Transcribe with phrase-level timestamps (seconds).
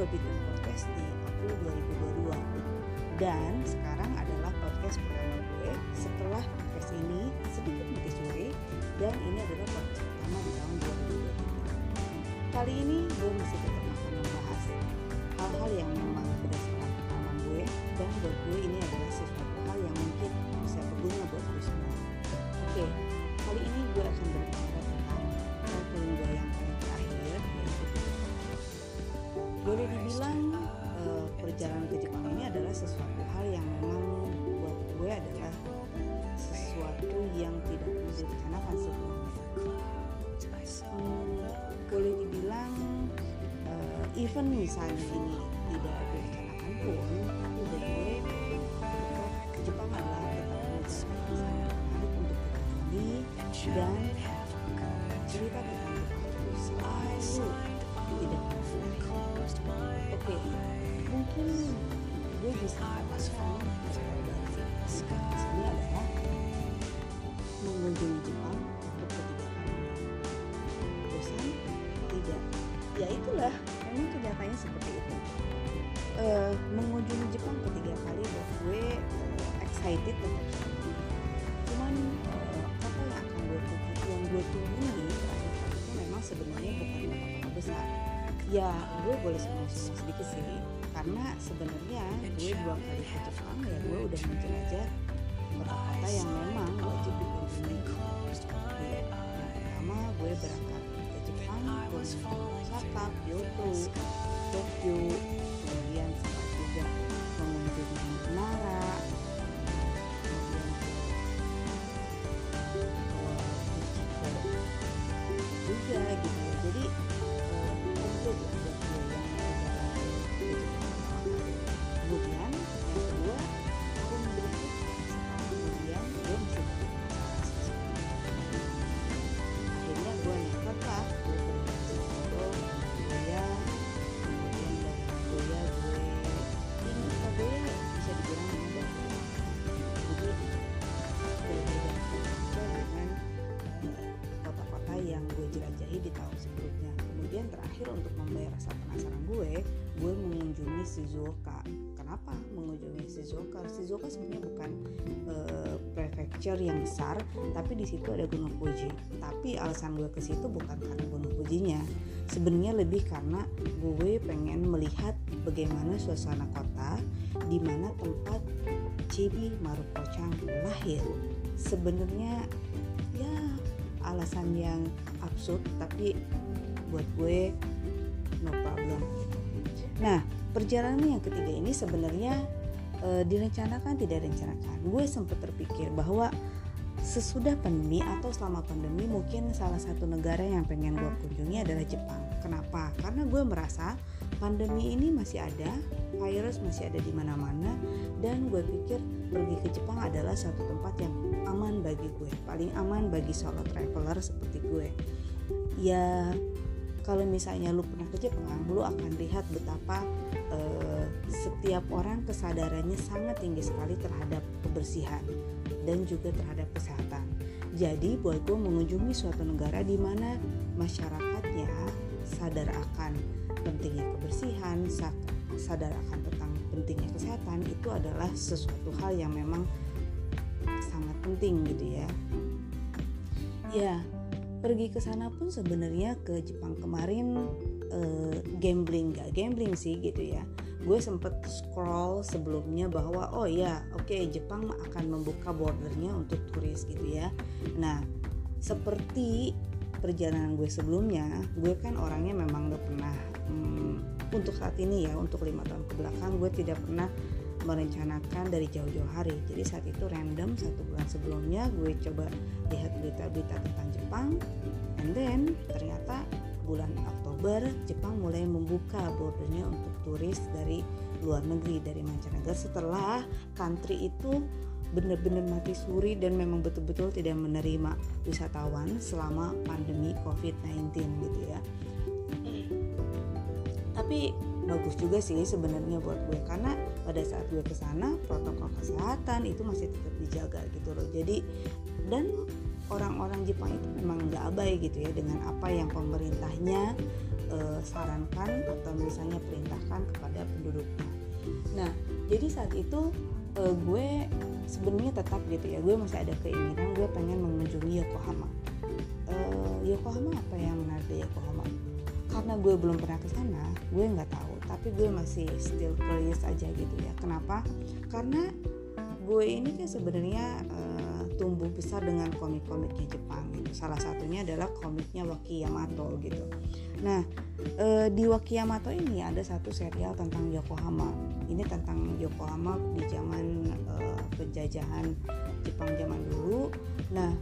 [0.00, 1.76] gue bikin podcast di April
[2.32, 5.72] 2022 dan sekarang adalah podcast pertama gue.
[5.92, 8.48] Setelah podcast ini sedikit mati sore
[8.96, 10.76] dan ini adalah podcast pertama di tahun
[12.48, 14.62] 2023 kali ini gue masih tetap akan membahas
[15.36, 15.92] hal-hal yang
[38.76, 39.40] sebelumnya.
[40.90, 41.44] Hmm,
[41.90, 42.74] boleh dibilang
[43.68, 45.38] eh, even misalnya ini
[45.70, 50.24] tidak direncanakan pun tapi bagi gue tetap Jepang adalah
[52.00, 52.38] untuk
[53.76, 54.00] dan
[55.28, 56.00] cerita tentang
[56.58, 57.06] Jepang.
[57.20, 58.44] Itu tidak
[60.16, 60.36] oke
[61.10, 61.46] mungkin
[62.40, 62.86] gue bisa
[65.38, 66.06] sini adalah
[67.64, 69.92] mengunjungi Jepang untuk ketiga kalinya
[71.10, 71.46] bosan?
[72.10, 72.40] Tidak.
[72.98, 73.54] Ya itulah
[73.88, 75.14] memang kenyataannya seperti itu.
[76.20, 80.92] Eh, mengunjungi Jepang ketiga kali buat gue eh, excited seperti itu
[81.70, 85.28] cuman eh, apa yang akan gue tunggu yang gue tunggu kali itu
[85.96, 87.84] memang sebenarnya bukan kota-kota besar.
[88.52, 88.68] Ya
[89.06, 90.44] gue boleh senang-senang sedikit sih
[90.92, 92.04] karena sebenarnya
[92.36, 94.86] gue dua kali ke Jepang ya gue udah menjelajah
[95.60, 97.78] kota-kota yang memang wajib dikunjungi
[98.48, 103.70] Oke, yang pertama gue berangkat ke Jepang mengunjungi Osaka, Kyoto,
[104.56, 104.98] Tokyo
[153.20, 154.70] Shizuoka Shizuoka sebenarnya bukan
[155.28, 157.20] eh, prefecture yang besar
[157.52, 158.88] tapi di situ ada Gunung Fuji.
[159.20, 161.80] Tapi alasan gue ke situ bukan karena Gunung Fujinya.
[162.32, 165.12] Sebenarnya lebih karena gue pengen melihat
[165.44, 166.96] bagaimana suasana kota
[167.44, 168.40] di mana tempat
[169.12, 170.32] Chibi Maruko-chan
[170.64, 171.04] lahir.
[171.60, 172.40] Sebenarnya
[173.20, 173.36] ya
[174.00, 174.80] alasan yang
[175.20, 176.16] absurd tapi
[176.88, 177.52] buat gue
[178.40, 179.04] no problem.
[180.00, 180.24] Nah
[180.56, 182.59] perjalanan yang ketiga ini sebenarnya
[183.00, 184.76] e, direncanakan tidak direncanakan.
[184.86, 186.30] Gue sempat terpikir bahwa
[187.00, 192.22] sesudah pandemi atau selama pandemi mungkin salah satu negara yang pengen gue kunjungi adalah Jepang.
[192.44, 192.92] Kenapa?
[193.00, 193.96] Karena gue merasa
[194.36, 195.72] pandemi ini masih ada
[196.16, 197.72] virus masih ada di mana-mana
[198.20, 199.00] dan gue pikir
[199.32, 201.12] pergi ke Jepang adalah satu tempat yang
[201.48, 204.88] aman bagi gue paling aman bagi solo traveler seperti gue.
[205.80, 206.32] Ya
[207.04, 210.04] kalau misalnya lu pernah ke Jepang lu akan lihat betapa
[210.52, 210.99] eh,
[211.30, 215.22] setiap orang kesadarannya sangat tinggi sekali terhadap kebersihan
[215.86, 217.22] dan juga terhadap kesehatan.
[217.78, 220.34] Jadi buat gue mengunjungi suatu negara di mana
[220.74, 221.70] masyarakatnya
[222.26, 223.14] sadar akan
[223.62, 225.14] pentingnya kebersihan sa-
[225.54, 229.62] sadar akan tentang pentingnya kesehatan itu adalah sesuatu hal yang memang
[230.66, 232.08] sangat penting gitu ya.
[233.70, 233.94] Ya
[234.60, 237.48] pergi ke sana pun sebenarnya ke Jepang kemarin
[237.88, 240.44] eh, gambling gak gambling sih gitu ya
[240.80, 247.04] gue sempet scroll sebelumnya bahwa oh ya oke Jepang akan membuka bordernya untuk turis gitu
[247.04, 247.28] ya.
[247.76, 248.00] Nah
[248.60, 249.52] seperti
[250.00, 251.28] perjalanan gue sebelumnya
[251.60, 253.16] gue kan orangnya memang gak pernah
[253.52, 253.94] hmm,
[254.32, 257.08] untuk saat ini ya untuk lima tahun ke belakang gue tidak pernah
[257.68, 259.36] merencanakan dari jauh-jauh hari.
[259.44, 262.24] Jadi saat itu random satu bulan sebelumnya gue coba
[262.72, 264.28] lihat berita-berita tentang Jepang
[265.04, 266.24] and then ternyata
[266.64, 270.82] bulan Oktober Jepang mulai membuka bordernya untuk turis dari
[271.22, 272.56] luar negeri dari mancanegara.
[272.58, 273.22] Setelah
[273.54, 274.42] country itu
[274.90, 277.94] benar-benar mati suri dan memang betul-betul tidak menerima
[278.26, 281.60] wisatawan selama pandemi COVID-19 gitu ya.
[283.94, 284.34] Tapi
[284.66, 286.74] bagus juga sih sebenarnya buat gue karena
[287.06, 291.06] pada saat gue ke sana protokol kesehatan itu masih tetap dijaga gitu loh.
[291.14, 291.38] Jadi
[292.10, 292.26] dan
[292.90, 296.98] orang-orang Jepang itu memang nggak abai gitu ya dengan apa yang pemerintahnya
[297.50, 301.08] eh, sarankan atau misalnya perintahkan kepada penduduknya.
[301.74, 301.90] Nah
[302.30, 303.10] jadi saat itu
[303.58, 304.30] uh, gue
[304.70, 308.48] sebenarnya tetap gitu ya gue masih ada keinginan gue pengen mengunjungi Yokohama.
[309.26, 311.66] Uh, Yokohama apa yang menarik di Yokohama?
[312.30, 316.70] Karena gue belum pernah ke sana gue nggak tahu tapi gue masih still curious aja
[316.70, 317.12] gitu ya.
[317.18, 317.66] Kenapa?
[318.06, 318.46] Karena
[319.26, 325.64] gue ini kan sebenarnya uh, tumbuh besar dengan komik-komiknya Jepang salah satunya adalah komiknya Waki
[325.64, 326.44] Yamato gitu
[327.00, 327.24] nah
[327.80, 331.12] uh, di Waki Yamato ini ada satu serial tentang Yokohama
[331.48, 335.12] ini tentang Yokohama di zaman uh, penjajahan
[335.64, 336.72] Jepang zaman dulu
[337.12, 337.32] nah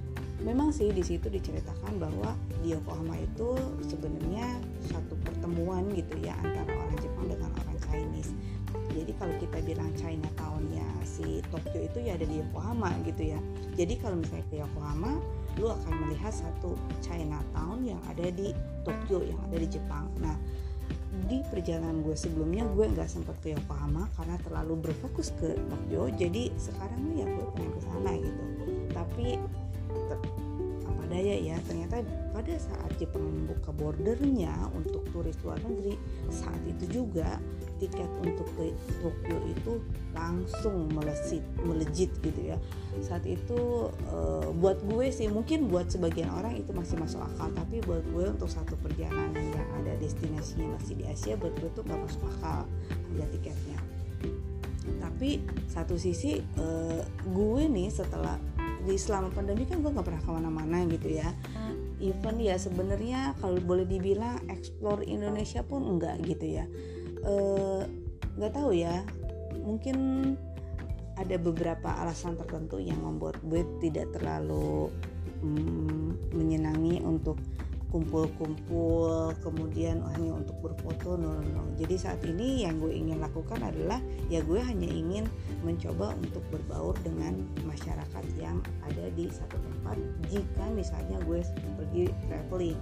[0.43, 2.31] memang sih di situ diceritakan bahwa
[2.62, 8.32] di Yokohama itu sebenarnya satu pertemuan gitu ya antara orang Jepang dengan orang Chinese.
[8.94, 13.41] Jadi kalau kita bilang China tahunnya si Tokyo itu ya ada di Yokohama gitu ya.
[13.75, 15.12] Jadi kalau misalnya ke Yokohama,
[15.59, 18.55] lu akan melihat satu China Town yang ada di
[18.87, 20.07] Tokyo yang ada di Jepang.
[20.23, 20.39] Nah,
[21.29, 26.53] di perjalanan gue sebelumnya gue nggak sempat ke Yokohama karena terlalu berfokus ke Tokyo jadi
[26.57, 28.45] sekarang ya gue pengen ke sana gitu
[28.95, 29.27] tapi
[30.89, 32.01] apa daya ya ternyata
[32.33, 35.99] pada saat Jepang membuka bordernya untuk turis luar negeri
[36.33, 37.37] saat itu juga
[37.79, 39.73] tiket untuk ke Tokyo itu
[40.13, 42.59] langsung melesit melejit gitu ya.
[43.01, 44.19] Saat itu e,
[44.59, 48.51] buat gue sih mungkin buat sebagian orang itu masih masuk akal tapi buat gue untuk
[48.51, 53.27] satu perjalanan yang ada destinasinya masih di Asia buat gue tuh gak masuk akal harga
[53.39, 53.79] tiketnya.
[54.99, 55.31] Tapi
[55.71, 56.67] satu sisi e,
[57.31, 58.37] gue nih setelah
[58.83, 61.31] di selama pandemi kan gue nggak pernah ke mana-mana gitu ya.
[61.99, 66.65] Even ya sebenarnya kalau boleh dibilang explore Indonesia pun enggak gitu ya
[68.37, 69.03] nggak e, tahu ya
[69.62, 69.97] mungkin
[71.19, 74.88] ada beberapa alasan tertentu yang membuat gue tidak terlalu
[75.43, 77.37] mm, menyenangi untuk
[77.88, 81.62] kumpul-kumpul kemudian hanya untuk berfoto no, no, no.
[81.81, 83.97] jadi saat ini yang gue ingin lakukan adalah
[84.29, 85.25] ya gue hanya ingin
[85.64, 89.97] mencoba untuk berbaur dengan masyarakat yang ada di satu tempat
[90.29, 91.41] jika misalnya gue
[91.81, 92.79] pergi traveling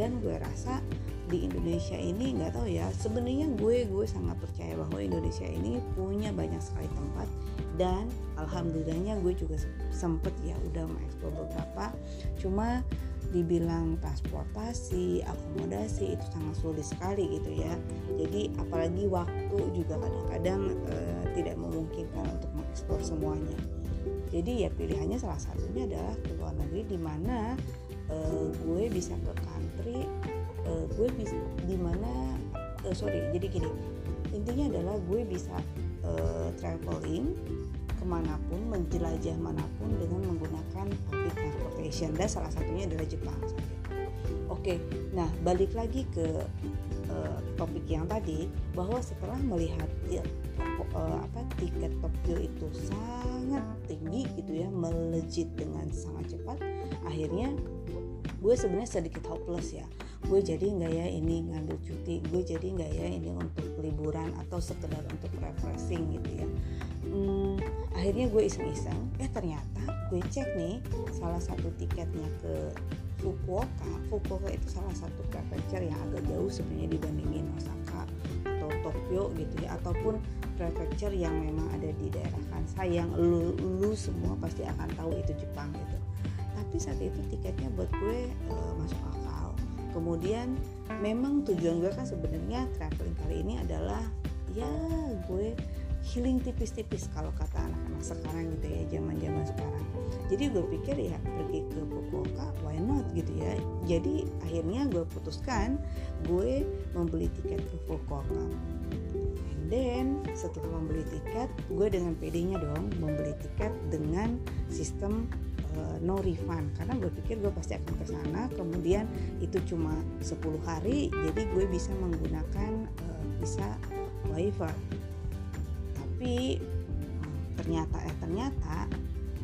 [0.00, 0.80] dan gue rasa
[1.26, 6.30] di Indonesia ini nggak tahu ya sebenarnya gue gue sangat percaya bahwa Indonesia ini punya
[6.30, 7.28] banyak sekali tempat
[7.76, 8.06] dan
[8.38, 9.58] alhamdulillahnya gue juga
[9.90, 11.92] sempet ya udah mengeksplor beberapa
[12.38, 12.86] cuma
[13.34, 17.74] dibilang transportasi, akomodasi itu sangat sulit sekali gitu ya.
[18.18, 20.94] Jadi apalagi waktu juga kadang-kadang e,
[21.34, 23.58] tidak memungkinkan untuk mengeksplor semuanya.
[24.30, 27.58] Jadi ya pilihannya salah satunya adalah ke luar negeri di mana
[28.10, 28.16] e,
[28.62, 30.06] gue bisa ke country,
[30.66, 32.34] e, gue bisa di mana
[32.82, 33.70] e, sorry jadi gini.
[34.34, 35.56] Intinya adalah gue bisa
[36.02, 36.12] e,
[36.58, 37.32] traveling
[37.96, 42.10] ke mana pun menjelajah mana pun dengan menggunakan public transportation.
[42.18, 43.40] Dan salah satunya adalah Jepang
[44.66, 44.74] oke
[45.14, 46.26] nah balik lagi ke
[47.10, 50.22] uh, topik yang tadi bahwa setelah melihat ya,
[50.90, 56.58] uh, apa tiket Tokyo itu sangat tinggi gitu ya melejit dengan sangat cepat
[57.06, 57.54] akhirnya
[58.42, 59.86] gue sebenarnya sedikit hopeless ya
[60.26, 64.58] gue jadi nggak ya ini ngambil cuti gue jadi nggak ya ini untuk liburan atau
[64.58, 66.46] sekedar untuk refreshing gitu ya.
[67.06, 67.54] Hmm,
[67.94, 70.82] akhirnya gue iseng-iseng eh ternyata gue cek nih
[71.14, 72.74] salah satu tiketnya ke
[73.22, 73.90] Fukuoka.
[74.12, 78.04] Fukuoka itu salah satu prefecture yang agak jauh sebenarnya dibandingin Osaka
[78.44, 80.20] atau Tokyo gitu ya ataupun
[80.60, 85.32] prefecture yang memang ada di daerah Kansai yang lu, lu semua pasti akan tahu itu
[85.38, 85.98] Jepang gitu.
[86.56, 89.25] Tapi saat itu tiketnya buat gue uh, masuk akal
[89.96, 90.60] kemudian
[91.00, 94.04] memang tujuan gue kan sebenarnya traveling kali ini adalah
[94.52, 94.68] ya
[95.24, 95.56] gue
[96.06, 99.86] healing tipis-tipis kalau kata anak-anak sekarang gitu ya zaman-zaman sekarang.
[100.30, 103.58] Jadi gue pikir ya pergi ke Fukuoka why not gitu ya.
[103.90, 105.82] Jadi akhirnya gue putuskan
[106.30, 106.62] gue
[106.94, 108.46] membeli tiket ke Fukuoka.
[109.50, 114.38] And then setelah membeli tiket gue dengan PD-nya dong membeli tiket dengan
[114.70, 115.26] sistem
[115.76, 116.72] uh, no refund.
[116.74, 119.04] Karena gue pikir gue pasti akan ke sana kemudian
[119.38, 123.68] itu cuma 10 hari jadi gue bisa menggunakan uh, visa
[124.32, 124.72] waiver.
[125.94, 126.58] Tapi
[127.56, 128.76] ternyata eh ternyata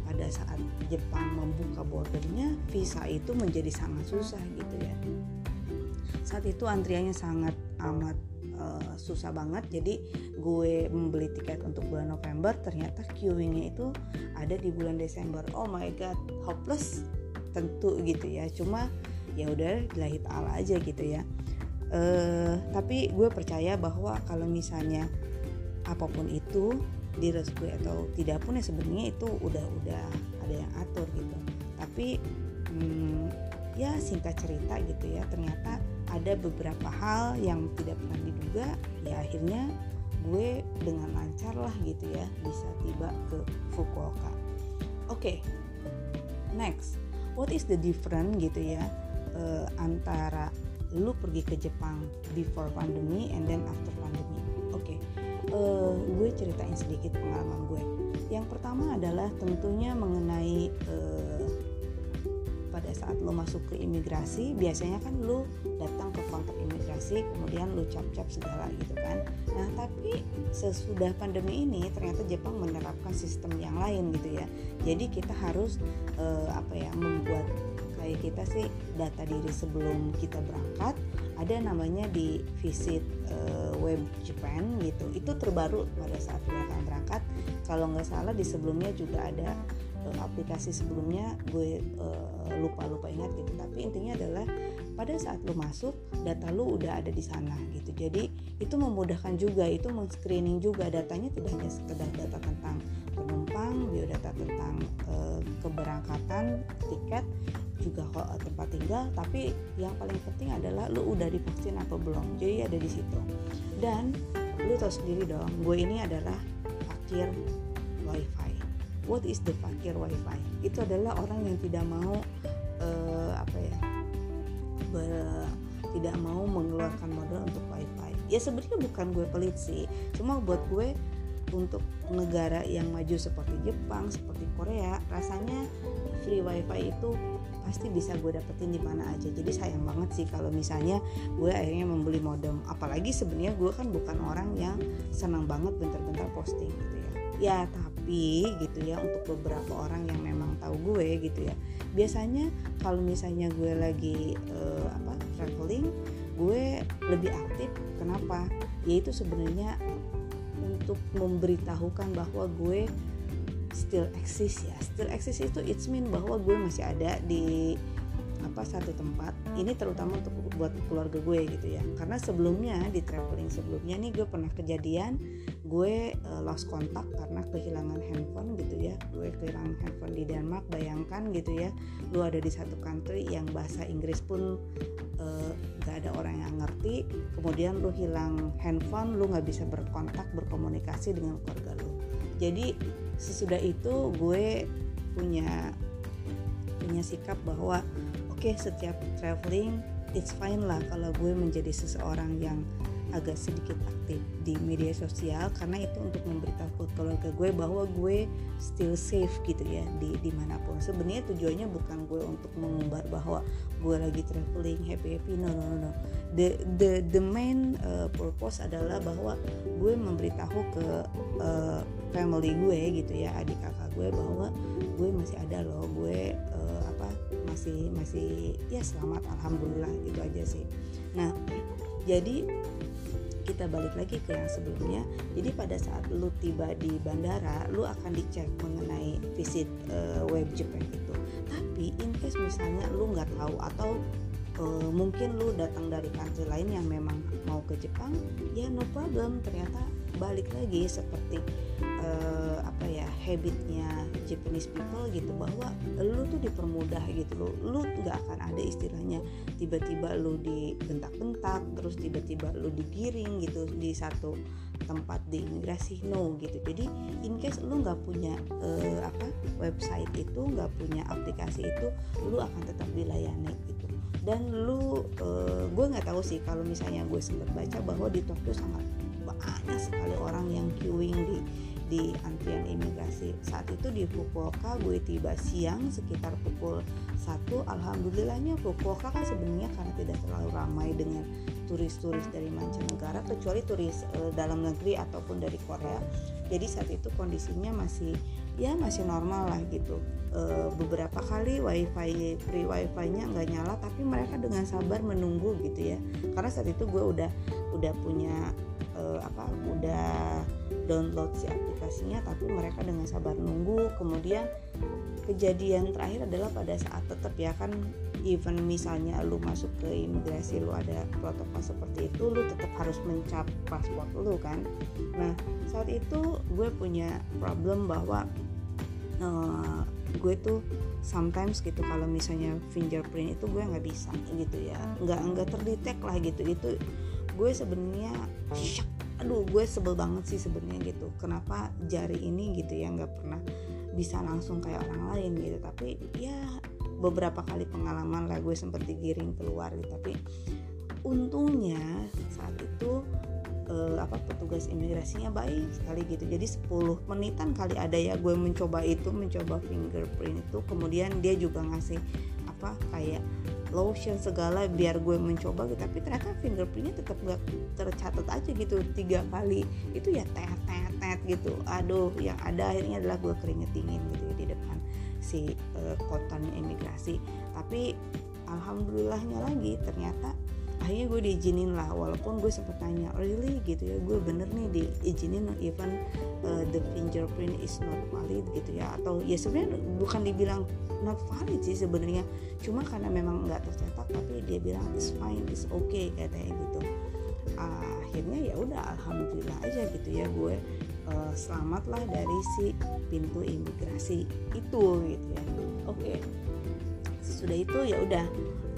[0.02, 0.60] pada saat
[0.92, 4.94] Jepang membuka bordernya visa itu menjadi sangat susah gitu ya.
[6.22, 8.16] Saat itu antriannya sangat amat
[8.62, 9.94] uh, susah banget jadi
[10.38, 13.86] gue membeli tiket untuk bulan November ternyata queuingnya itu
[14.42, 15.46] ada di bulan Desember.
[15.54, 17.06] Oh my god hopeless
[17.54, 18.50] tentu gitu ya.
[18.50, 18.90] Cuma
[19.38, 21.22] ya udah lahir ta'ala aja gitu ya.
[21.92, 25.06] Uh, tapi gue percaya bahwa kalau misalnya
[25.84, 26.80] apa pun itu
[27.20, 30.04] direstui atau tidak pun ya sebenarnya itu udah udah
[30.48, 31.36] ada yang atur gitu.
[31.76, 32.16] Tapi
[32.72, 33.28] hmm,
[33.76, 35.80] ya singkat cerita gitu ya ternyata
[36.12, 38.68] ada beberapa hal yang tidak pernah diduga
[39.04, 39.62] ya akhirnya
[40.28, 43.38] gue dengan lancar lah gitu ya bisa tiba ke
[43.74, 44.30] Fukuoka.
[45.10, 45.36] Oke okay,
[46.54, 46.98] next.
[47.32, 48.84] What is the difference gitu ya
[49.34, 50.52] uh, antara
[50.92, 52.04] lu pergi ke Jepang
[52.36, 54.40] before pandemi and then after pandemi?
[54.72, 54.98] Oke okay.
[55.50, 57.82] uh, gue ceritain sedikit pengalaman gue.
[58.28, 61.71] Yang pertama adalah tentunya mengenai uh,
[62.82, 65.46] pada saat lo masuk ke imigrasi biasanya kan lo
[65.78, 69.22] datang ke kontak imigrasi kemudian lo cap-cap segala gitu kan.
[69.54, 74.46] Nah tapi sesudah pandemi ini ternyata Jepang menerapkan sistem yang lain gitu ya.
[74.82, 75.78] Jadi kita harus
[76.18, 77.46] uh, apa ya membuat
[78.02, 78.66] kayak kita sih
[78.98, 80.98] data diri sebelum kita berangkat
[81.38, 85.06] ada namanya di visit uh, web Japan gitu.
[85.14, 87.22] Itu terbaru pada saat kita berangkat.
[87.62, 89.54] Kalau nggak salah di sebelumnya juga ada
[90.06, 93.52] uh, aplikasi sebelumnya gue uh, lupa lupa ingat gitu.
[93.56, 94.46] Tapi intinya adalah
[94.92, 97.94] pada saat lu masuk data lu udah ada di sana gitu.
[97.96, 98.28] Jadi
[98.60, 100.90] itu memudahkan juga itu men-screening juga.
[100.92, 102.76] Datanya tidak hanya sekedar data tentang
[103.12, 104.74] penumpang biodata tentang
[105.08, 106.44] uh, keberangkatan
[106.88, 107.24] tiket
[107.82, 109.04] juga kok tempat tinggal.
[109.16, 112.38] Tapi yang paling penting adalah lu udah divaksin apa belum.
[112.38, 113.18] Jadi ada di situ.
[113.82, 114.14] Dan
[114.62, 116.38] lu tahu sendiri dong gue ini adalah
[116.86, 117.26] fakir
[118.06, 118.41] wifi
[119.06, 120.38] what is the fakir wifi?
[120.62, 122.20] Itu adalah orang yang tidak mau
[122.82, 123.76] uh, apa ya
[124.92, 125.48] ber,
[125.92, 128.12] tidak mau mengeluarkan modal untuk wifi.
[128.30, 129.84] Ya sebenarnya bukan gue pelit sih.
[130.16, 130.94] Cuma buat gue
[131.52, 135.68] untuk negara yang maju seperti Jepang seperti Korea rasanya
[136.24, 137.12] free wifi itu
[137.62, 139.28] pasti bisa gue dapetin di mana aja.
[139.28, 141.02] Jadi sayang banget sih kalau misalnya
[141.36, 142.62] gue akhirnya membeli modem.
[142.70, 144.76] Apalagi sebenarnya gue kan bukan orang yang
[145.12, 147.01] senang banget bentar-bentar posting gitu ya
[147.42, 151.54] ya tapi gitu ya untuk beberapa orang yang memang tahu gue gitu ya.
[151.90, 155.90] Biasanya kalau misalnya gue lagi uh, apa traveling
[156.38, 157.70] gue lebih aktif.
[157.98, 158.46] Kenapa?
[158.86, 159.74] Yaitu sebenarnya
[160.62, 162.86] untuk memberitahukan bahwa gue
[163.74, 164.76] still exist ya.
[164.78, 167.74] Still exist itu it's mean bahwa gue masih ada di
[168.42, 171.82] apa satu tempat ini terutama untuk buat keluarga gue gitu ya.
[171.96, 175.16] Karena sebelumnya di traveling sebelumnya nih gue pernah kejadian
[175.64, 178.94] gue uh, lost kontak karena kehilangan handphone gitu ya.
[179.14, 181.70] Gue kehilangan handphone di Denmark bayangkan gitu ya.
[182.12, 184.60] Lu ada di satu country yang bahasa Inggris pun
[185.18, 185.50] uh,
[185.82, 187.02] gak ada orang yang ngerti
[187.34, 191.90] kemudian lu hilang handphone lu nggak bisa berkontak berkomunikasi dengan keluarga lu.
[192.38, 192.74] Jadi
[193.18, 194.66] sesudah itu gue
[195.14, 195.70] punya
[196.82, 197.86] punya sikap bahwa
[198.42, 199.78] okay, setiap traveling
[200.18, 202.58] it's fine lah kalau gue menjadi seseorang yang
[203.12, 208.24] agak sedikit aktif di media sosial karena itu untuk memberitahu keluarga gue bahwa gue
[208.56, 210.80] still safe gitu ya di di mana pun.
[210.80, 213.44] Sebenarnya tujuannya bukan gue untuk mengumbar bahwa
[213.84, 215.90] gue lagi traveling happy happy no no no.
[216.32, 219.36] The the the main uh, purpose adalah bahwa
[219.76, 220.86] gue memberitahu ke
[221.36, 221.84] uh,
[222.16, 224.48] family gue gitu ya adik kakak gue bahwa
[224.96, 226.61] gue masih ada loh gue uh,
[227.52, 230.64] masih masih ya selamat alhamdulillah gitu aja sih.
[231.12, 231.28] Nah
[232.08, 232.48] jadi
[233.42, 235.02] kita balik lagi ke yang sebelumnya.
[235.36, 240.80] Jadi pada saat lu tiba di bandara lu akan dicek mengenai visit uh, web Japan
[240.88, 241.14] itu.
[241.52, 243.90] Tapi in case misalnya lu nggak tahu atau
[244.62, 248.14] uh, mungkin lu datang dari country lain yang memang mau ke Jepang
[248.52, 249.80] ya no problem ternyata
[250.20, 251.40] balik lagi seperti
[252.12, 253.88] uh, apa ya habitnya
[254.28, 259.20] Japanese people gitu bahwa lu tuh dipermudah gitu lo lu nggak akan ada istilahnya
[259.56, 264.36] tiba-tiba lu dibentak-bentak terus tiba-tiba lu digiring gitu di satu
[264.82, 266.58] tempat di imigrasi no gitu.
[266.58, 266.90] Jadi
[267.22, 269.26] in case lu nggak punya uh, apa
[269.62, 271.86] website itu nggak punya aplikasi itu
[272.26, 273.86] lu akan tetap dilayani gitu.
[274.22, 278.54] Dan lu uh, gue nggak tahu sih kalau misalnya gue sempat baca bahwa di Tokyo
[278.54, 278.82] sangat
[279.22, 280.68] banyak sekali orang yang
[281.92, 283.36] di antrian imigrasi.
[283.44, 286.80] Saat itu di Fukuoka gue tiba siang sekitar pukul
[287.20, 291.20] 1 alhamdulillahnya Fukuoka kan sebenarnya karena tidak terlalu ramai dengan
[291.68, 296.00] turis-turis dari mancanegara kecuali turis e, dalam negeri ataupun dari Korea.
[296.48, 298.16] Jadi saat itu kondisinya masih
[298.56, 300.00] ya masih normal lah gitu.
[300.32, 305.92] E, beberapa kali wifi free wifi nya nggak nyala tapi mereka dengan sabar menunggu gitu
[305.92, 305.98] ya.
[306.32, 307.28] Karena saat itu gue udah
[307.76, 308.52] udah punya
[308.96, 310.44] uh, apa udah
[310.86, 313.94] download si aplikasinya tapi mereka dengan sabar nunggu.
[313.98, 314.46] Kemudian
[315.26, 317.70] kejadian terakhir adalah pada saat tetap ya kan
[318.26, 323.46] even misalnya lu masuk ke imigrasi lu ada protokol seperti itu lu tetap harus mencap
[323.70, 324.62] paspor lu kan.
[325.14, 325.34] Nah
[325.70, 328.26] saat itu gue punya problem bahwa
[329.22, 329.86] uh,
[330.18, 330.58] gue tuh
[331.02, 334.78] sometimes gitu kalau misalnya fingerprint itu gue nggak bisa gitu ya.
[335.02, 336.42] Nggak nggak terdetek lah gitu.
[336.46, 336.68] Itu
[337.32, 338.12] gue sebenarnya
[339.22, 341.14] aduh gue sebel banget sih sebenarnya gitu.
[341.22, 343.38] Kenapa jari ini gitu ya nggak pernah
[343.94, 345.58] bisa langsung kayak orang lain gitu.
[345.62, 346.34] Tapi ya
[346.98, 349.94] beberapa kali pengalaman lah gue sempat digiring keluar gitu.
[349.94, 350.12] Tapi
[351.06, 353.06] untungnya saat itu
[353.72, 356.28] uh, apa petugas imigrasinya baik sekali gitu.
[356.28, 360.58] Jadi 10 menitan kali ada ya gue mencoba itu mencoba fingerprint itu.
[360.68, 361.98] Kemudian dia juga ngasih
[362.46, 363.24] apa kayak
[363.72, 365.80] lotion segala biar gue mencoba gitu.
[365.80, 367.40] Tapi ternyata fingerprintnya tetap gak
[367.74, 369.64] tercatat aja gitu tiga kali.
[369.96, 371.56] Itu ya tet tet tet gitu.
[371.64, 374.76] Aduh yang ada akhirnya adalah gue keringet dingin gitu ya di depan
[375.22, 375.40] si
[375.80, 377.16] uh, koton imigrasi.
[377.56, 377.96] Tapi
[378.52, 380.36] alhamdulillahnya lagi ternyata
[380.82, 383.62] akhirnya gue diizinin lah walaupun gue sempet tanya really?
[383.62, 386.02] Gitu ya gue bener nih diizinin even
[386.42, 388.90] uh, the fingerprint is not valid gitu ya.
[388.98, 390.66] Atau ya sebenarnya bukan dibilang
[391.06, 392.26] not valid sih sebenarnya
[392.62, 396.80] cuma karena memang nggak tercetak tapi dia bilang it's fine it's okay katanya gitu.
[397.54, 400.54] Uh, akhirnya ya udah alhamdulillah aja gitu ya gue
[401.10, 402.74] uh, selamat lah dari si
[403.06, 405.42] pintu imigrasi itu gitu ya.
[405.86, 406.18] Oke okay.
[407.22, 408.26] sudah itu ya udah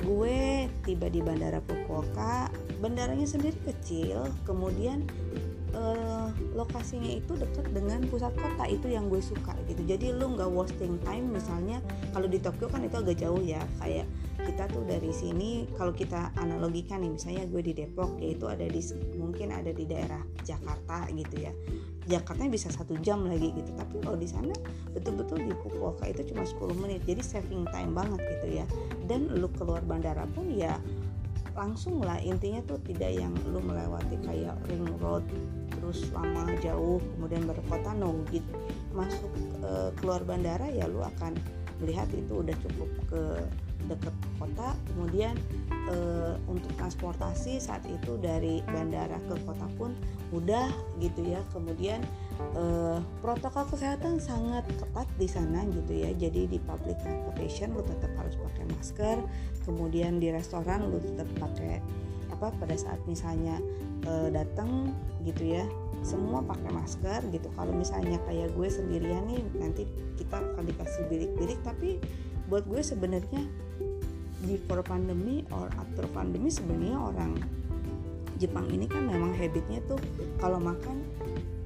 [0.04, 2.50] gue tiba di bandara Fukuoka
[2.82, 5.06] bandaranya sendiri kecil kemudian
[5.78, 6.26] uh,
[6.58, 9.86] lokasinya itu dekat dengan pusat kota itu yang gue suka gitu.
[9.86, 11.78] Jadi lu nggak wasting time misalnya
[12.10, 14.10] kalau di Tokyo kan itu agak jauh ya kayak
[14.42, 18.82] kita tuh dari sini kalau kita analogikan nih misalnya gue di Depok yaitu ada di
[19.14, 21.54] mungkin ada di daerah Jakarta gitu ya.
[22.04, 23.70] Jakarta bisa satu jam lagi gitu.
[23.70, 24.50] Tapi kalau di sana
[24.90, 28.66] betul-betul di Fukuoka itu cuma 10 menit jadi saving time banget gitu ya.
[29.06, 30.74] Dan lu keluar bandara pun ya
[31.54, 35.22] langsung lah intinya tuh tidak yang lu melewati kayak ring road
[35.78, 38.50] terus lama jauh kemudian berkota no gitu
[38.90, 39.30] masuk
[39.62, 41.38] e, keluar bandara ya lu akan
[41.82, 43.22] melihat itu udah cukup ke
[43.84, 45.34] dekat kota kemudian
[45.92, 45.96] e,
[46.48, 49.92] untuk transportasi saat itu dari bandara ke kota pun
[50.32, 52.00] mudah gitu ya kemudian
[52.56, 52.62] e,
[53.20, 58.34] protokol kesehatan sangat ketat di sana gitu ya jadi di public transportation lu tetap harus
[58.40, 59.18] pakai masker
[59.64, 61.80] kemudian di restoran lu tetap pakai
[62.32, 63.58] apa pada saat misalnya
[64.04, 64.92] e, datang
[65.24, 65.64] gitu ya
[66.04, 67.48] semua pakai masker gitu.
[67.56, 69.88] Kalau misalnya kayak gue sendirian nih nanti
[70.20, 71.58] kita akan dikasih bilik-bilik.
[71.64, 71.96] Tapi
[72.52, 73.40] buat gue sebenarnya
[74.44, 77.32] before pandemi or after pandemi sebenarnya orang
[78.36, 79.96] Jepang ini kan memang habitnya tuh
[80.42, 81.00] kalau makan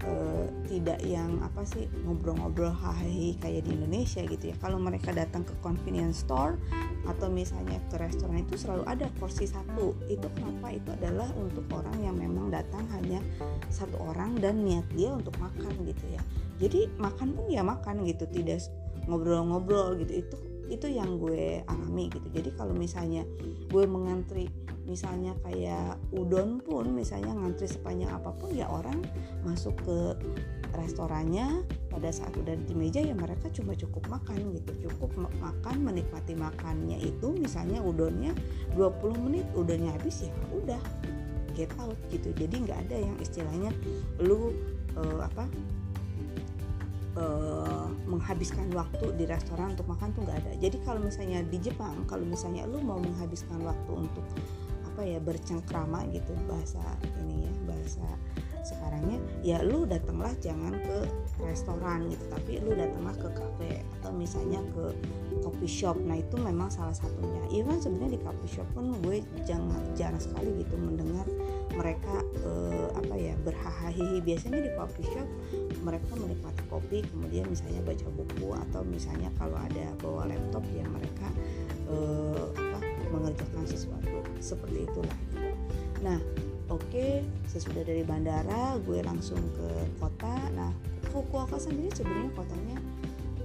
[0.09, 4.57] uh, tidak yang apa sih ngobrol-ngobrol hahi kayak di Indonesia gitu ya.
[4.61, 6.57] Kalau mereka datang ke convenience store
[7.05, 9.93] atau misalnya ke restoran itu selalu ada porsi satu.
[10.09, 10.73] Itu kenapa?
[10.73, 13.21] Itu adalah untuk orang yang memang datang hanya
[13.69, 16.23] satu orang dan niat dia untuk makan gitu ya.
[16.59, 18.65] Jadi makan pun ya makan gitu tidak
[19.07, 20.25] ngobrol-ngobrol gitu.
[20.25, 20.37] Itu
[20.69, 22.29] itu yang gue alami gitu.
[22.31, 23.25] Jadi kalau misalnya
[23.69, 24.49] gue mengantri
[24.89, 29.05] misalnya kayak udon pun misalnya ngantri sepanjang apa pun ya orang
[29.45, 30.17] masuk ke
[30.73, 34.89] restorannya pada saat udah di meja ya mereka cuma cukup makan gitu.
[34.89, 38.33] Cukup makan menikmati makannya itu misalnya udonnya
[38.77, 40.81] 20 menit udonnya habis ya udah
[41.53, 42.33] get out gitu.
[42.33, 43.71] Jadi nggak ada yang istilahnya
[44.25, 44.57] lu
[44.97, 45.45] uh, apa
[47.19, 50.53] uh, menghabiskan waktu di restoran untuk makan tuh nggak ada.
[50.63, 54.25] Jadi kalau misalnya di Jepang kalau misalnya lu mau menghabiskan waktu untuk
[54.87, 56.83] apa ya bercengkrama gitu bahasa
[57.23, 58.07] ini ya bahasa
[58.67, 61.07] sekarangnya ya lu datanglah jangan ke
[61.41, 64.93] restoran gitu tapi lu datanglah ke kafe atau misalnya ke
[65.41, 65.97] coffee shop.
[66.03, 67.41] Nah itu memang salah satunya.
[67.55, 71.25] Even sebenarnya di coffee shop pun gue jangan jarang sekali gitu mendengar
[71.79, 74.21] mereka eh, apa ya berhahaha.
[74.21, 75.29] Biasanya di coffee shop
[75.87, 81.29] mereka menikmati kopi kemudian misalnya baca buku atau misalnya kalau ada bawa laptop ya mereka
[81.89, 82.79] eh, apa
[83.15, 84.19] mengerjakan sesuatu.
[84.43, 85.19] Seperti itulah.
[86.03, 86.19] Nah
[86.69, 89.69] oke okay, sesudah dari bandara gue langsung ke
[90.03, 90.35] kota.
[90.53, 90.75] Nah
[91.09, 92.79] Fukuoka sendiri sebenarnya kotanya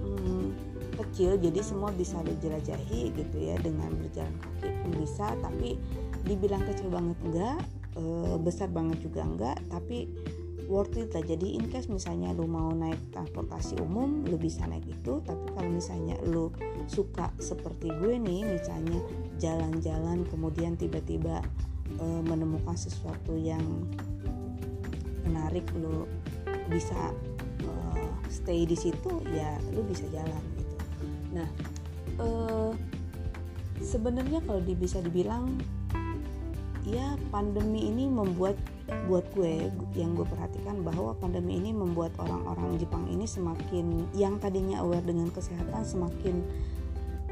[0.04, 0.46] hmm,
[1.00, 4.68] kecil jadi semua bisa dijelajahi gitu ya dengan berjalan kaki
[5.00, 5.32] bisa.
[5.40, 5.80] Tapi
[6.28, 7.60] dibilang kecil banget enggak
[8.40, 10.10] besar banget juga enggak tapi
[10.66, 11.24] worth it lah.
[11.24, 15.20] Jadi in case misalnya lu mau naik transportasi umum lu bisa naik itu.
[15.24, 16.50] Tapi kalau misalnya lu
[16.88, 19.00] suka seperti gue nih misalnya
[19.40, 21.44] jalan-jalan kemudian tiba-tiba
[22.00, 23.62] e, menemukan sesuatu yang
[25.24, 26.08] menarik lu
[26.68, 27.12] bisa
[27.60, 27.70] e,
[28.32, 30.76] stay di situ ya lu bisa jalan gitu.
[31.36, 31.48] Nah
[32.20, 32.28] e,
[33.84, 35.60] sebenarnya kalau bisa dibilang
[36.84, 38.60] ya pandemi ini membuat
[39.08, 44.84] buat gue yang gue perhatikan bahwa pandemi ini membuat orang-orang Jepang ini semakin yang tadinya
[44.84, 46.44] aware dengan kesehatan semakin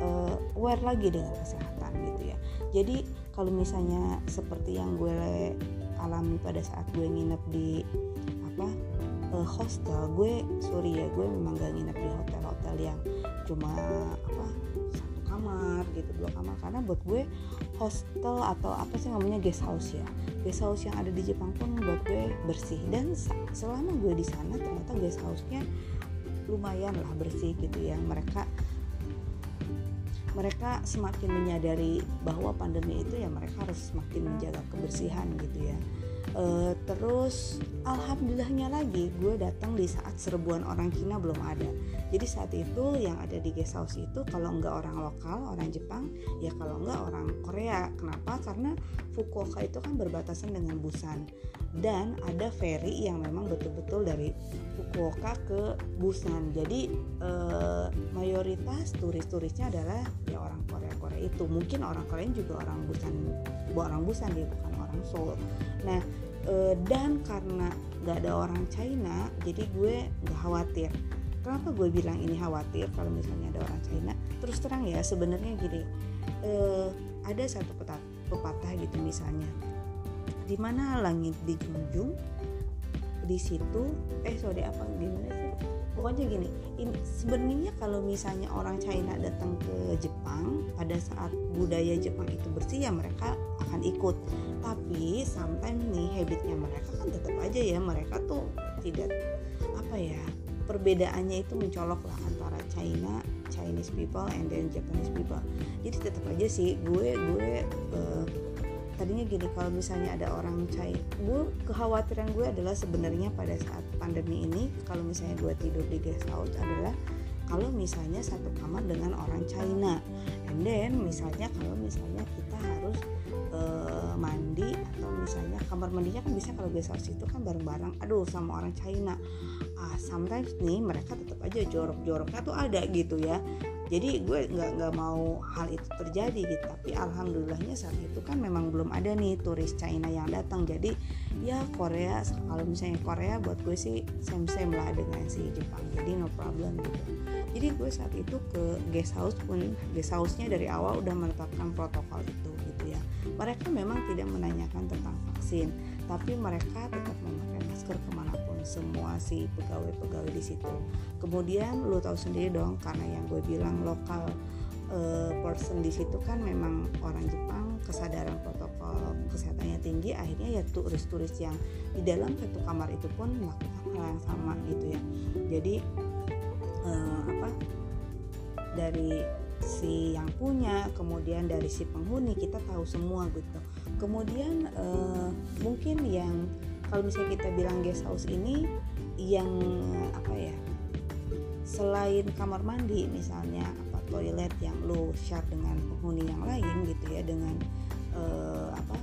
[0.00, 2.36] uh, aware lagi dengan kesehatan gitu ya.
[2.72, 3.04] Jadi
[3.36, 5.52] kalau misalnya seperti yang gue
[6.00, 7.84] alami pada saat gue nginep di
[8.52, 8.68] apa
[9.36, 12.98] uh, hostel gue sorry ya gue memang gak nginep di hotel-hotel yang
[13.44, 13.72] cuma
[14.28, 14.46] apa
[14.96, 16.56] satu kamar gitu dua kamar.
[16.64, 17.28] Karena buat gue
[17.82, 20.06] hostel atau apa sih namanya guest house ya?
[20.46, 22.78] Guest house yang ada di Jepang pun buat gue bersih.
[22.94, 23.18] Dan
[23.50, 25.66] selama gue di sana ternyata guest house-nya
[26.46, 27.98] lumayan lah bersih gitu ya.
[27.98, 28.46] Mereka
[30.32, 35.76] mereka semakin menyadari bahwa pandemi itu ya mereka harus semakin menjaga kebersihan gitu ya
[36.36, 41.70] uh, terus alhamdulillahnya lagi gue datang di saat serbuan orang Cina belum ada.
[42.12, 46.12] Jadi saat itu yang ada di guest house itu kalau enggak orang lokal orang Jepang
[46.44, 47.80] ya kalau enggak orang Korea.
[47.96, 48.38] Kenapa?
[48.44, 48.76] Karena
[49.16, 51.28] Fukuoka itu kan berbatasan dengan Busan.
[51.72, 54.28] Dan ada ferry yang memang betul-betul dari
[54.76, 55.60] Fukuoka ke
[55.96, 56.52] Busan.
[56.52, 56.92] Jadi
[57.24, 60.92] uh, mayoritas turis-turisnya adalah ya orang Korea.
[61.00, 61.48] Korea itu.
[61.48, 63.14] Mungkin orang Korea juga orang Busan.
[63.72, 65.36] Orang Busan dia bukan orang Seoul.
[65.88, 66.00] Nah
[66.46, 67.70] e, dan karena
[68.02, 70.90] gak ada orang China jadi gue gak khawatir.
[71.42, 74.12] Kenapa gue bilang ini khawatir kalau misalnya ada orang China?
[74.38, 75.82] Terus terang ya sebenarnya gini
[76.42, 76.52] e,
[77.22, 77.70] ada satu
[78.30, 79.46] pepatah, gitu misalnya.
[80.46, 82.14] Di mana langit dijunjung
[83.22, 83.94] di situ
[84.26, 85.54] eh sorry apa gimana sih?
[85.94, 86.48] Pokoknya gini
[87.04, 92.90] sebenarnya kalau misalnya orang China datang ke Jepang pada saat budaya Jepang itu bersih ya
[92.90, 94.16] mereka akan ikut
[94.62, 98.46] tapi sometimes nih habitnya mereka kan tetap aja ya mereka tuh
[98.80, 99.10] tidak
[99.76, 100.22] apa ya
[100.64, 103.18] perbedaannya itu mencolok lah antara China
[103.52, 105.42] Chinese people and then Japanese people.
[105.84, 107.50] Jadi tetap aja sih gue gue
[107.92, 108.24] uh,
[108.96, 114.46] tadinya gini kalau misalnya ada orang cair gue kekhawatiran gue adalah sebenarnya pada saat pandemi
[114.46, 116.94] ini kalau misalnya gue tidur di guest house adalah
[117.50, 119.98] kalau misalnya satu kamar dengan orang China
[120.52, 122.98] and then misalnya kalau misalnya kita harus
[123.56, 128.28] uh, mandi atau misalnya kamar mandinya kan bisa kalau guest house itu kan bareng-bareng aduh
[128.28, 129.16] sama orang China.
[129.80, 133.40] Ah sometimes nih mereka tetap aja jorok-joroknya tuh ada gitu ya.
[133.92, 136.64] Jadi gue nggak nggak mau hal itu terjadi gitu.
[136.68, 140.68] Tapi alhamdulillahnya saat itu kan memang belum ada nih turis China yang datang.
[140.68, 140.92] Jadi
[141.40, 145.84] ya Korea kalau misalnya Korea buat gue sih same same lah dengan si Jepang.
[145.96, 150.72] Jadi no problem gitu jadi gue saat itu ke guest house pun guest house-nya dari
[150.72, 153.00] awal udah menetapkan protokol itu gitu ya.
[153.36, 155.68] Mereka memang tidak menanyakan tentang vaksin
[156.08, 160.72] tapi mereka tetap memakai masker ke mana pun semua si pegawai-pegawai di situ.
[161.20, 164.32] Kemudian lu tahu sendiri dong karena yang gue bilang lokal
[164.88, 171.34] uh, person di situ kan memang orang Jepang kesadaran protokol kesehatannya tinggi akhirnya ya turis-turis
[171.42, 171.56] yang
[171.92, 175.00] di dalam satu kamar itu pun melakukan hal yang sama gitu ya.
[175.52, 175.74] Jadi
[176.86, 177.48] uh, apa
[178.74, 179.22] dari
[179.62, 183.58] si yang punya kemudian dari si penghuni kita tahu semua gitu.
[184.02, 185.30] Kemudian uh,
[185.62, 186.50] mungkin yang
[186.90, 188.66] kalau misalnya kita bilang guest house ini
[189.16, 189.48] yang
[190.12, 190.56] apa ya
[191.62, 197.22] selain kamar mandi misalnya apa toilet yang lo share dengan penghuni yang lain gitu ya
[197.24, 197.54] dengan
[198.12, 198.98] uh, apa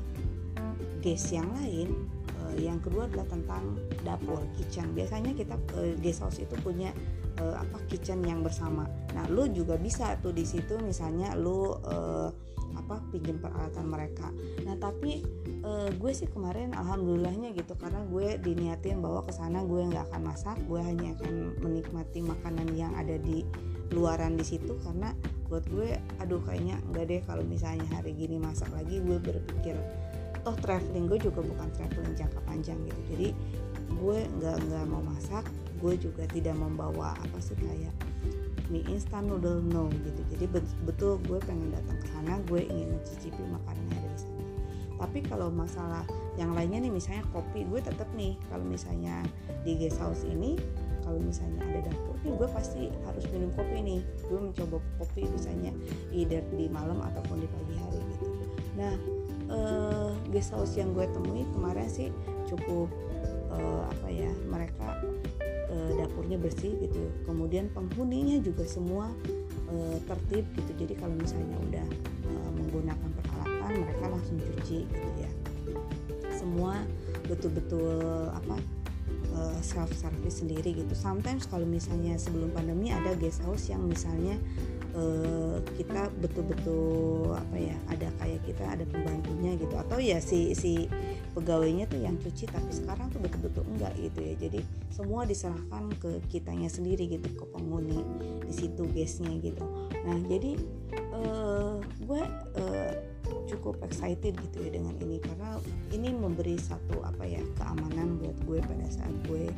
[0.99, 1.95] guest yang lain
[2.43, 4.91] uh, yang kedua adalah tentang dapur kitchen.
[4.93, 6.91] Biasanya kita uh, guest house itu punya
[7.39, 8.85] uh, apa kitchen yang bersama.
[9.15, 12.29] Nah lo juga bisa tuh di situ misalnya lo uh,
[12.77, 14.29] apa pinjam peralatan mereka.
[14.65, 15.25] Nah tapi
[15.61, 20.21] e, gue sih kemarin alhamdulillahnya gitu karena gue diniatin bahwa ke sana gue nggak akan
[20.25, 23.43] masak gue hanya akan menikmati makanan yang ada di
[23.93, 25.13] luaran di situ karena
[25.49, 29.75] buat gue aduh kayaknya nggak deh kalau misalnya hari gini masak lagi gue berpikir
[30.45, 33.01] toh traveling gue juga bukan traveling jangka panjang gitu.
[33.11, 33.29] Jadi
[33.89, 35.43] gue nggak nggak mau masak
[35.79, 37.95] gue juga tidak membawa apa sih kayak
[38.69, 40.21] mie instan noodle no gitu.
[40.35, 40.45] Jadi
[40.85, 44.45] betul gue pengen datang ke sana gue ingin mencicipi makanannya dari sana.
[44.99, 46.03] Tapi kalau masalah
[46.37, 49.25] yang lainnya nih misalnya kopi gue tetap nih kalau misalnya
[49.65, 50.59] di guest house ini
[51.01, 54.01] kalau misalnya ada dapur nih gue pasti harus minum kopi nih.
[54.29, 55.73] Gue mencoba kopi misalnya
[56.13, 58.27] either di malam ataupun di pagi hari gitu.
[58.77, 58.93] Nah
[59.49, 62.13] uh, guest house yang gue temui kemarin sih
[62.45, 62.91] cukup
[63.49, 64.99] uh, apa ya mereka
[65.69, 67.13] e, dapurnya bersih gitu.
[67.23, 69.13] Kemudian penghuninya juga semua
[69.69, 70.71] e, tertib gitu.
[70.85, 71.87] Jadi kalau misalnya udah
[72.25, 75.31] e, menggunakan peralatan mereka langsung cuci gitu ya.
[76.33, 76.81] Semua
[77.29, 78.57] betul-betul apa
[79.63, 80.91] self service sendiri gitu.
[80.95, 84.35] Sometimes kalau misalnya sebelum pandemi ada guest house yang misalnya
[84.95, 89.75] uh, kita betul-betul apa ya ada kayak kita ada pembantunya gitu.
[89.75, 90.87] Atau ya si si
[91.33, 94.33] pegawainya tuh yang cuci tapi sekarang tuh betul-betul enggak gitu ya.
[94.37, 98.01] Jadi semua diserahkan ke kitanya sendiri gitu ke penghuni
[98.45, 99.63] di situ gasnya gitu.
[100.05, 100.57] Nah jadi
[101.13, 102.21] uh, gue
[102.59, 102.91] uh,
[103.49, 105.17] cukup excited gitu ya dengan ini.
[105.21, 105.57] Karena
[105.93, 109.49] ini memberi satu apa ya keamanan buat gue pada saat gue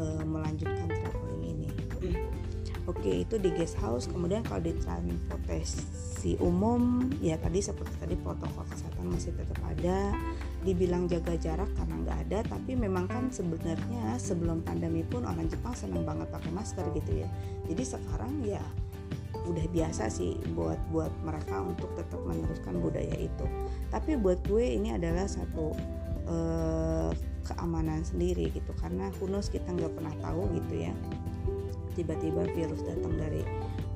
[0.00, 1.68] uh, melanjutkan traveling ini.
[2.86, 4.06] Oke itu di guest house.
[4.06, 10.14] Kemudian kalau di transportasi umum ya tadi seperti tadi protokol kesehatan masih tetap ada
[10.66, 15.78] dibilang jaga jarak karena nggak ada tapi memang kan sebenarnya sebelum pandemi pun orang Jepang
[15.78, 17.28] senang banget pakai masker gitu ya.
[17.70, 18.58] Jadi sekarang ya
[19.46, 23.46] udah biasa sih buat buat mereka untuk tetap meneruskan budaya itu.
[23.94, 25.70] Tapi buat gue ini adalah satu
[26.26, 27.14] uh,
[27.46, 30.92] keamanan sendiri gitu karena kunus kita nggak pernah tahu gitu ya.
[31.94, 33.46] Tiba-tiba virus datang dari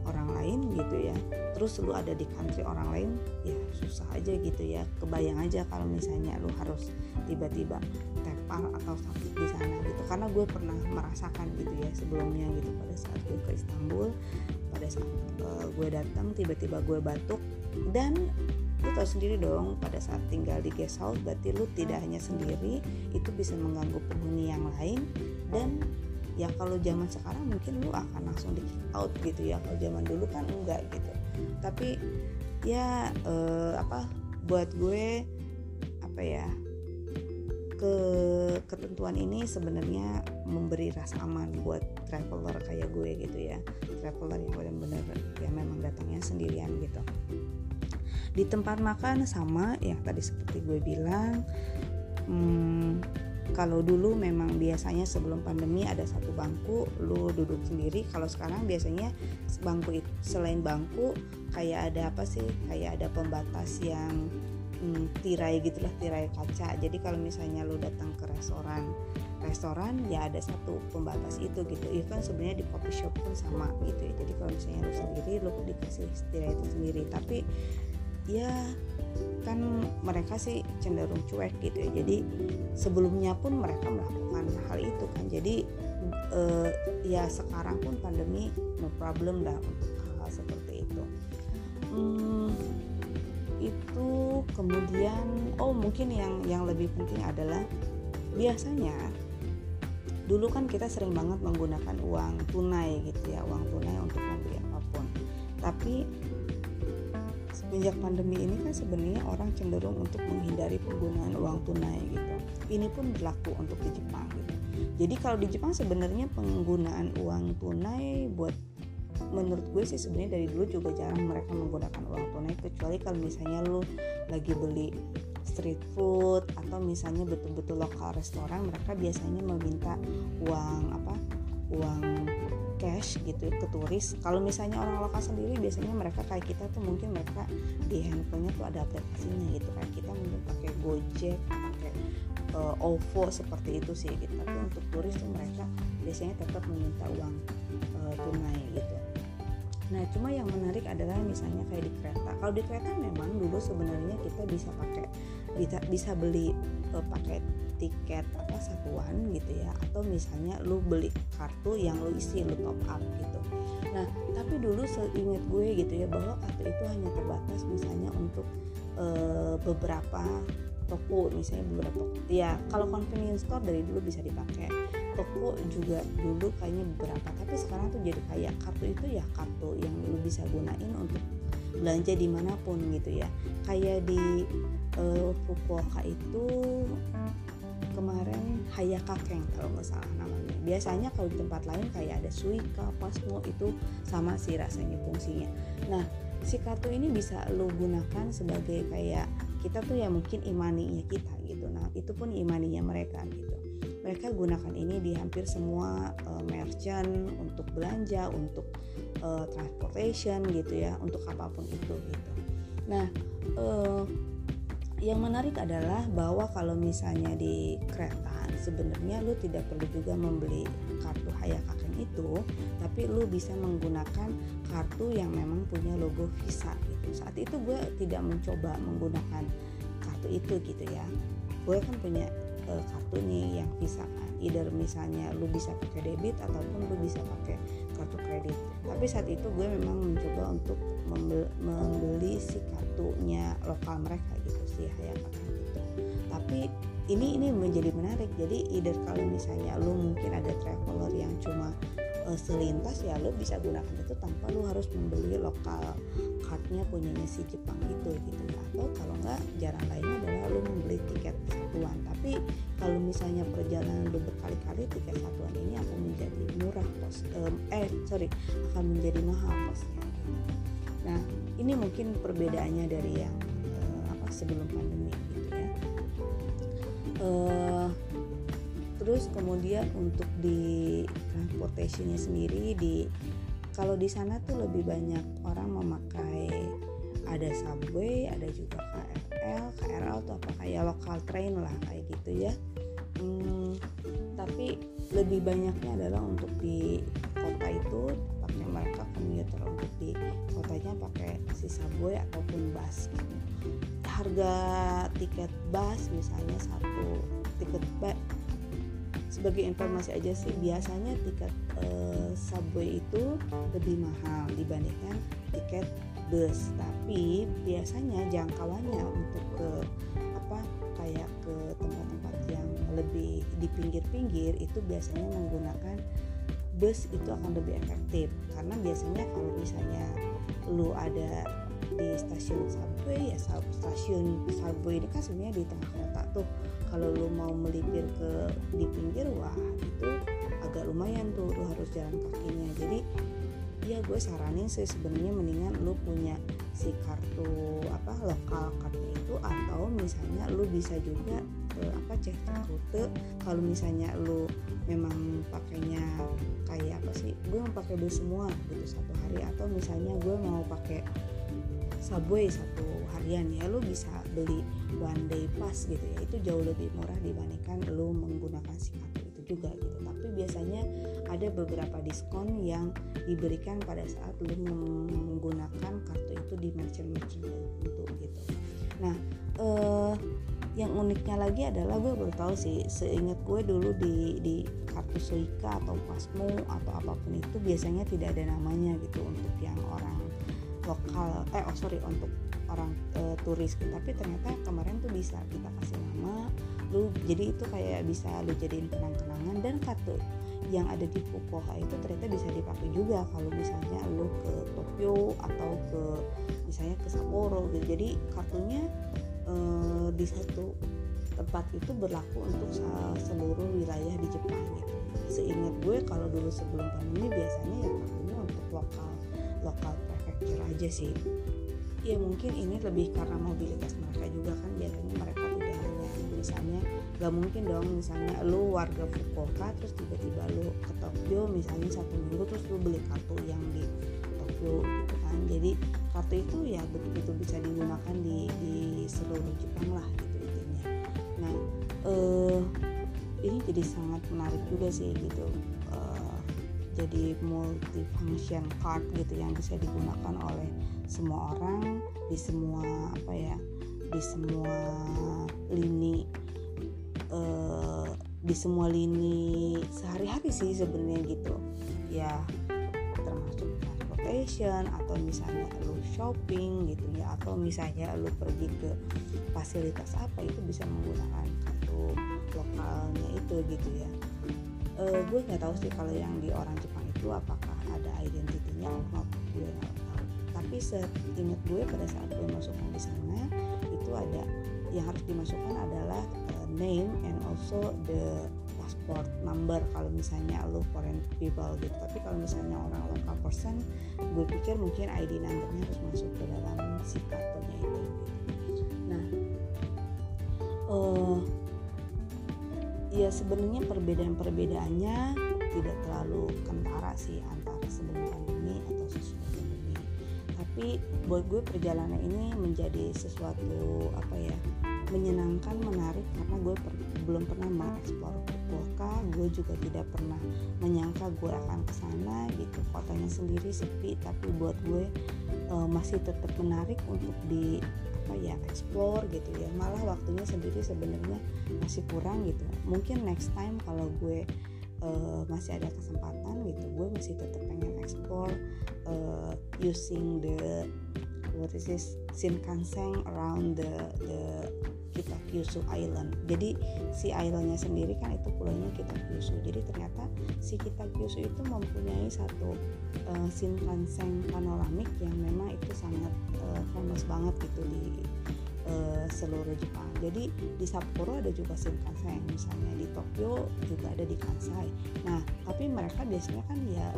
[0.07, 1.17] orang lain gitu ya.
[1.59, 3.11] Terus lu ada di country orang lain
[3.43, 4.83] ya susah aja gitu ya.
[4.99, 6.93] Kebayang aja kalau misalnya lu harus
[7.25, 7.81] tiba-tiba
[8.21, 10.03] tepal atau sakit di sana gitu.
[10.09, 12.71] Karena gue pernah merasakan gitu ya sebelumnya gitu.
[12.77, 14.09] Pada saat gue ke Istanbul
[14.71, 15.11] pada saat
[15.43, 17.43] uh, gue datang tiba-tiba gue batuk.
[17.91, 18.17] Dan
[18.81, 22.81] lu tahu sendiri dong pada saat tinggal di guest house berarti lu tidak hanya sendiri
[23.13, 25.05] itu bisa mengganggu penghuni yang lain.
[25.53, 25.83] Dan
[26.39, 29.61] ya kalau zaman sekarang mungkin lu akan langsung di kick out gitu ya.
[29.61, 31.13] Kalau zaman dulu kan enggak gitu.
[31.61, 32.01] Tapi
[32.65, 34.05] ya eh, apa
[34.45, 35.25] buat gue
[36.05, 36.49] apa ya
[37.81, 37.95] ke
[38.69, 43.59] ketentuan ini sebenarnya memberi rasa aman buat traveler kayak gue gitu ya.
[44.05, 47.01] Traveler yang benar-benar ya memang datangnya sendirian gitu.
[48.37, 51.41] Di tempat makan sama yang tadi seperti gue bilang
[52.29, 53.01] hmm,
[53.53, 58.07] kalau dulu memang biasanya sebelum pandemi ada satu bangku lu duduk sendiri.
[58.09, 59.11] Kalau sekarang biasanya
[59.61, 61.13] bangku itu selain bangku
[61.53, 62.45] kayak ada apa sih?
[62.71, 64.31] Kayak ada pembatas yang
[64.81, 66.79] hmm, tirai gitulah tirai kaca.
[66.79, 68.91] Jadi kalau misalnya lu datang ke restoran
[69.41, 71.87] restoran ya ada satu pembatas itu gitu.
[72.09, 74.13] Kan sebenarnya di coffee shop pun sama gitu ya.
[74.21, 77.03] Jadi kalau misalnya lu sendiri lu dikasih tirai itu sendiri.
[77.09, 77.39] Tapi
[78.29, 78.53] ya
[79.43, 81.91] kan mereka sih cenderung cuek gitu ya.
[82.03, 82.17] Jadi
[82.77, 85.25] sebelumnya pun mereka melakukan hal itu kan.
[85.29, 85.55] Jadi
[86.33, 86.69] uh,
[87.05, 91.03] ya sekarang pun pandemi no problem dah untuk hal, -hal seperti itu.
[91.91, 92.53] Hmm,
[93.61, 94.11] itu
[94.57, 95.25] kemudian
[95.61, 97.61] oh mungkin yang yang lebih penting adalah
[98.33, 98.95] biasanya
[100.31, 104.79] dulu kan kita sering banget menggunakan uang tunai gitu ya uang tunai untuk membeli apa
[104.95, 105.07] pun.
[105.61, 105.95] Tapi
[107.71, 112.35] Sejak pandemi ini kan sebenarnya orang cenderung untuk menghindari penggunaan uang tunai gitu.
[112.71, 114.55] Ini pun berlaku untuk di Jepang gitu.
[115.01, 118.53] Jadi kalau di Jepang sebenarnya penggunaan uang tunai buat
[119.31, 123.61] menurut gue sih sebenarnya dari dulu juga jarang mereka menggunakan uang tunai kecuali kalau misalnya
[123.69, 123.81] lu
[124.33, 124.89] lagi beli
[125.45, 129.93] street food atau misalnya betul-betul lokal restoran mereka biasanya meminta
[130.41, 131.15] uang apa
[131.71, 132.03] uang
[132.81, 134.17] cash gitu ke turis.
[134.25, 137.45] Kalau misalnya orang lokal sendiri biasanya mereka kayak kita tuh mungkin mereka
[137.87, 139.69] di handphonenya tuh ada aplikasinya gitu.
[139.77, 141.93] Kayak kita mungkin pakai Gojek pakai
[142.57, 144.33] uh, OVO seperti itu sih gitu.
[144.41, 145.69] Tapi untuk turis tuh mereka
[146.03, 147.35] biasanya tetap meminta uang
[148.01, 148.97] uh, tunai gitu.
[149.91, 152.31] Nah, cuma yang menarik adalah misalnya kayak di kereta.
[152.39, 155.07] Kalau di kereta memang dulu sebenarnya kita bisa pakai
[155.59, 156.55] bisa bisa beli
[156.95, 157.43] uh, pakai
[157.81, 159.73] tiket apa satuan gitu ya.
[159.89, 163.41] Atau misalnya lu beli kartu yang lu isi lu top up gitu.
[163.91, 168.47] Nah tapi dulu seingat gue gitu ya bahwa kartu itu hanya terbatas misalnya untuk
[169.01, 169.07] e,
[169.65, 170.23] beberapa
[170.87, 174.69] toko misalnya beberapa ya kalau convenience store dari dulu bisa dipakai.
[175.19, 179.93] Toko juga dulu kayaknya beberapa tapi sekarang tuh jadi kayak kartu itu ya kartu yang
[180.07, 181.21] lu bisa gunain untuk
[181.71, 183.29] belanja di mana pun gitu ya.
[183.67, 184.47] Kayak di
[184.99, 186.47] uh, Fukuoka itu
[188.01, 190.57] kemarin Hayakakeng kalau nggak salah namanya.
[190.65, 193.77] Biasanya kalau di tempat lain kayak ada Suika, Pasmo itu
[194.09, 195.49] sama sih rasanya fungsinya.
[195.93, 196.05] Nah
[196.41, 199.29] si kartu ini bisa lo gunakan sebagai kayak
[199.61, 201.69] kita tuh ya mungkin imaninya kita gitu.
[201.69, 203.57] Nah itu pun imaninya mereka gitu.
[204.01, 208.65] Mereka gunakan ini di hampir semua uh, merchant untuk belanja untuk
[209.21, 212.31] uh, transportation gitu ya untuk apa pun itu gitu.
[212.89, 213.07] Nah
[213.61, 214.09] uh,
[215.01, 220.69] yang menarik adalah bahwa kalau misalnya di kereta sebenarnya lu tidak perlu juga membeli
[221.01, 222.45] kartu Hayakaken itu
[222.77, 224.29] tapi lu bisa menggunakan
[224.69, 227.17] kartu yang memang punya logo Visa gitu.
[227.17, 229.45] Saat itu gue tidak mencoba menggunakan
[230.05, 231.05] kartu itu gitu ya.
[231.65, 232.29] Gue kan punya
[232.69, 234.29] uh, kartu nih yang Visa kan.
[234.45, 237.57] Either misalnya lu bisa pakai debit ataupun lu bisa pakai
[237.97, 238.57] kartu kredit.
[238.85, 240.77] Tapi saat itu gue memang mencoba untuk
[241.09, 245.81] membeli si kartunya lokal mereka gitu sih kayak gitu.
[246.31, 246.59] Tapi
[247.11, 248.31] ini ini menjadi menarik.
[248.39, 251.75] Jadi either kalau misalnya lu mungkin ada traveler yang cuma
[252.25, 255.83] uh, selintas ya lo bisa gunakan itu tanpa lo harus membeli lokal
[256.47, 258.43] cardnya punyanya si Jepang itu gitu.
[258.49, 261.97] Ya atau kalau nggak jalan lainnya adalah lo membeli tiket satuan.
[262.07, 262.39] Tapi
[262.79, 268.29] kalau misalnya perjalanan lo berkali-kali tiket satuan ini akan menjadi murah pos um, eh sorry
[268.73, 270.05] akan menjadi mahal posnya
[271.01, 271.21] nah
[271.57, 273.37] ini mungkin perbedaannya dari yang
[274.33, 275.71] sebelum pandemi gitu ya.
[277.21, 277.89] Uh,
[278.97, 283.05] terus kemudian untuk di transportationnya sendiri di
[283.77, 286.49] kalau di sana tuh lebih banyak orang memakai
[287.29, 290.51] ada subway ada juga KRL KRL tuh apa?
[290.65, 292.53] Kayak lokal train lah kayak gitu ya.
[293.21, 293.77] Hmm,
[294.35, 294.81] tapi
[295.13, 298.03] lebih banyaknya adalah untuk di kota itu
[298.47, 300.11] pakai mereka komuter untuk di
[300.55, 303.37] kotanya pakai si subway ataupun bus gitu.
[304.21, 304.55] Harga
[305.17, 307.25] tiket bus misalnya satu
[307.57, 308.17] tiket bus
[309.31, 313.39] sebagai informasi aja sih biasanya tiket uh, subway itu
[313.73, 315.17] lebih mahal dibandingkan
[315.55, 315.87] tiket
[316.29, 316.75] bus.
[316.75, 319.71] Tapi biasanya jangkauannya untuk ke
[320.35, 320.59] apa
[320.99, 325.97] kayak ke tempat-tempat yang lebih di pinggir-pinggir itu biasanya menggunakan
[326.83, 328.27] bus itu akan lebih efektif.
[328.51, 330.05] Karena biasanya kalau misalnya
[330.71, 331.47] lu ada
[331.97, 336.47] di stasiun subway ya stasiun subway ini kan sebenarnya di tengah kota tuh.
[336.91, 338.31] Kalau lu mau melipir ke
[338.75, 340.11] di pinggir wah itu
[340.63, 342.69] agak lumayan tuh lu harus jalan kakinya.
[342.79, 342.99] Jadi
[343.87, 346.39] ya gue saranin sih sebenarnya mendingan lu punya
[346.75, 351.43] si kartu apa lokal kartu itu atau misalnya lu bisa juga
[351.75, 353.07] ke apa cek rute.
[353.43, 354.51] Kalau misalnya lu
[354.91, 356.03] memang pakainya
[356.67, 359.47] kayak apa sih gue mau pakai bus semua gitu satu hari.
[359.47, 361.07] Atau misalnya gue mau pakai
[362.01, 362.85] subway satu
[363.15, 364.65] harian ya lu bisa beli
[364.99, 366.19] one day pass gitu ya.
[366.25, 369.97] Itu jauh lebih murah dibandingkan lu menggunakan kartu itu juga gitu.
[370.01, 370.83] Tapi biasanya
[371.29, 372.91] ada beberapa diskon yang
[373.29, 378.41] diberikan pada saat lu menggunakan kartu itu di merchant-merchant tertentu gitu.
[379.05, 379.17] Nah
[379.61, 380.15] eh,
[380.79, 385.83] yang uniknya lagi adalah gue baru tahu sih seingat gue dulu di di kartu Suica
[385.83, 390.30] atau Pasmo atau apa pun itu biasanya tidak ada namanya gitu untuk yang orang
[390.91, 392.31] lokal eh oh sorry untuk
[392.71, 393.79] orang e, turis.
[393.79, 396.51] Tapi ternyata kemarin tuh bisa kita kasih nama
[396.91, 399.57] lu jadi itu kayak bisa lu jadiin kenang-kenangan.
[399.63, 400.19] Dan kartu
[400.71, 405.71] yang ada di Fukuoka itu ternyata bisa dipakai juga kalau misalnya lu ke Tokyo atau
[405.91, 406.03] ke
[406.67, 407.85] misalnya ke Sapporo gitu.
[407.95, 408.83] Jadi kartunya
[409.47, 409.55] e,
[410.15, 410.75] di satu
[411.39, 412.71] tempat itu berlaku untuk
[413.17, 414.95] seluruh wilayah di Jepang gitu.
[415.31, 419.11] Seingat gue kalau dulu sebelum pandemi biasanya ya kartunya untuk lokal
[419.61, 419.95] lokal
[420.41, 421.13] kecil aja sih.
[422.01, 426.81] Ya mungkin ini lebih karena mobilitas mereka juga kan biasanya mereka tidak hanya misalnya
[427.21, 432.49] gak mungkin dong misalnya lu warga Fukuoka terus tiba-tiba lu ke Tokyo misalnya satu minggu
[432.49, 433.85] terus lu beli kartu yang di
[434.41, 435.37] Tokyo gitu kan.
[435.45, 435.71] Jadi
[436.17, 440.85] kartu itu ya betul-betul bisa digunakan di, di seluruh Jepang lah gitu intinya.
[441.45, 441.55] Nah
[442.09, 442.61] eh,
[443.45, 445.45] ini jadi sangat menarik juga sih gitu
[447.01, 450.69] jadi multifunction card gitu yang bisa digunakan oleh
[451.09, 452.85] semua orang di semua
[453.17, 453.57] apa ya
[454.11, 454.77] di semua
[455.73, 456.29] lini
[457.33, 458.11] uh,
[458.41, 461.57] di semua lini sehari-hari sih sebenarnya gitu.
[462.11, 462.43] Ya
[463.17, 468.91] termasuk transportation atau misalnya lu shopping gitu ya atau misalnya lu pergi ke
[469.57, 472.13] fasilitas apa itu bisa menggunakan kartu
[472.55, 474.11] lokalnya itu gitu ya
[475.01, 479.27] uh, gue nggak tahu sih kalau yang di orang Jepang itu apakah ada identitinya not
[479.57, 480.25] gue nggak tahu.
[480.53, 483.41] Tapi seingat gue pada saat gue masukkan di sana
[483.89, 484.43] itu ada
[484.93, 486.23] yang harus dimasukkan adalah
[486.59, 488.45] uh, name and also the
[488.77, 489.81] passport number.
[489.97, 491.95] Kalau misalnya lo foreign people gitu.
[491.97, 493.81] Tapi kalau misalnya orang local person
[494.21, 497.89] gue pikir mungkin ID numbernya harus masuk ke dalam si kartunya itu
[498.69, 498.85] gitu.
[499.09, 499.25] nah
[500.93, 501.41] uh,
[503.11, 505.19] ya sebenarnya perbedaan-perbedaannya
[505.71, 509.95] tidak terlalu kentara sih antara sebelum pandemi atau sesudah pandemi
[510.55, 510.87] tapi
[511.27, 514.57] buat gue perjalanan ini menjadi sesuatu apa ya
[515.11, 516.95] menyenangkan menarik karena gue per,
[517.27, 520.39] belum pernah mengeksplor Fukuoka gue juga tidak pernah
[520.79, 522.79] menyangka gue akan ke sana gitu.
[522.95, 525.11] Kotanya sendiri sepi tapi buat gue
[525.51, 527.83] e, masih tetap menarik untuk di
[528.27, 529.67] apa ya explore gitu ya.
[529.75, 531.39] Malah waktunya sendiri sebenarnya
[531.83, 534.43] masih kurang gitu mungkin next time kalau gue
[535.07, 538.53] uh, masih ada kesempatan gitu gue masih tetap pengen explore
[539.07, 540.91] uh, using the
[541.55, 543.93] what is this Shinkansen around the
[544.27, 544.43] the
[545.11, 546.39] kita Kyushu Island.
[546.47, 546.79] Jadi
[547.11, 549.59] si islandnya sendiri kan itu pulaunya kita Kyushu.
[549.67, 550.25] Jadi ternyata
[550.63, 552.79] si kita Kyushu itu mempunyai satu
[553.29, 556.33] uh, Shinkansen panoramik yang memang itu sangat
[556.63, 558.23] uh, famous banget gitu di
[558.89, 560.09] uh, seluruh Jepang.
[560.21, 564.89] Jadi di Sapporo ada juga Shinkansen, misalnya di Tokyo juga ada di Kansai.
[565.25, 567.09] Nah, tapi mereka biasanya kan ya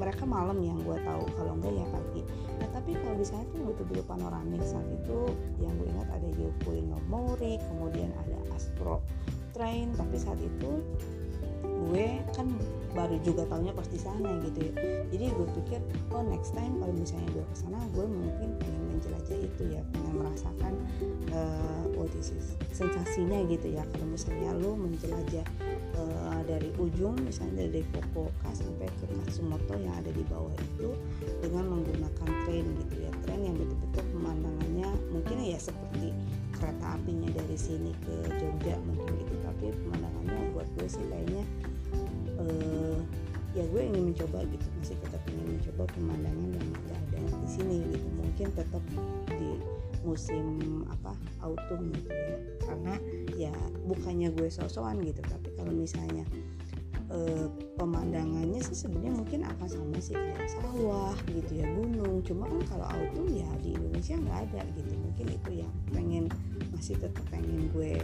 [0.00, 2.22] mereka malam yang gue tahu, kalau enggak ya pagi.
[2.60, 5.18] Nah, tapi kalau di sana tuh betul-betul panoramik saat itu
[5.60, 6.98] yang gue ingat ada Yokoi no
[7.36, 9.04] kemudian ada Astro
[9.52, 10.80] Train, tapi saat itu
[11.82, 12.06] gue
[12.36, 12.46] kan
[12.92, 14.72] baru juga tahunya pas di sana gitu ya.
[15.08, 15.80] Jadi gue pikir
[16.12, 20.14] oh next time kalau misalnya gue ke sana gue mungkin pengen menjelajah itu ya pengen
[20.20, 20.72] merasakan
[21.32, 22.44] uh, what is it,
[22.76, 23.82] sensasinya gitu ya.
[23.96, 25.46] Kalau misalnya lo menjelajah
[25.96, 30.92] uh, dari ujung misalnya dari Fukuoka sampai ke Katsumoto yang ada di bawah itu
[31.40, 33.10] dengan menggunakan train gitu ya.
[33.24, 36.12] Train yang betul-betul pemandangannya mungkin ya seperti
[36.52, 39.34] kereta apinya dari sini ke Jogja mungkin gitu.
[39.40, 41.42] Tapi pemandangannya buat gue sih kayaknya
[42.42, 42.98] uh,
[43.52, 47.76] ya gue ingin mencoba gitu masih tetap ingin mencoba pemandangan yang nggak ada di sini
[47.92, 48.84] gitu mungkin tetap
[49.28, 49.50] di
[50.02, 50.46] musim
[50.88, 51.12] apa
[51.44, 52.94] autumn gitu ya karena
[53.36, 53.54] ya
[53.86, 56.24] bukannya gue sosokan gitu tapi kalau misalnya
[57.12, 62.62] uh, pemandangannya sih sebenarnya mungkin akan sama sih kayak sawah gitu ya gunung cuma kan
[62.72, 66.24] kalau autumn ya di Indonesia nggak ada gitu mungkin itu yang pengen
[66.72, 68.00] masih tetap pengen gue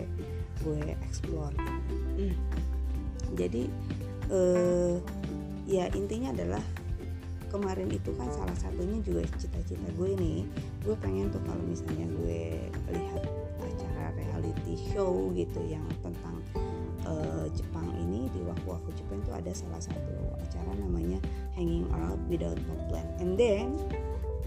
[0.62, 1.95] gue explore gitu.
[2.20, 2.36] Hmm.
[3.32, 3.62] jadi
[4.33, 4.97] uh,
[5.68, 6.64] ya intinya adalah
[7.49, 10.45] kemarin itu kan salah satunya juga cita-cita gue nih.
[10.85, 13.24] Gue pengen tuh kalau misalnya gue lihat
[13.61, 16.37] acara reality show gitu yang tentang
[17.09, 21.18] uh, Jepang ini di waktu aku Jepang itu ada salah satu acara namanya
[21.57, 23.07] Hanging Around Without No Plan.
[23.20, 23.76] And then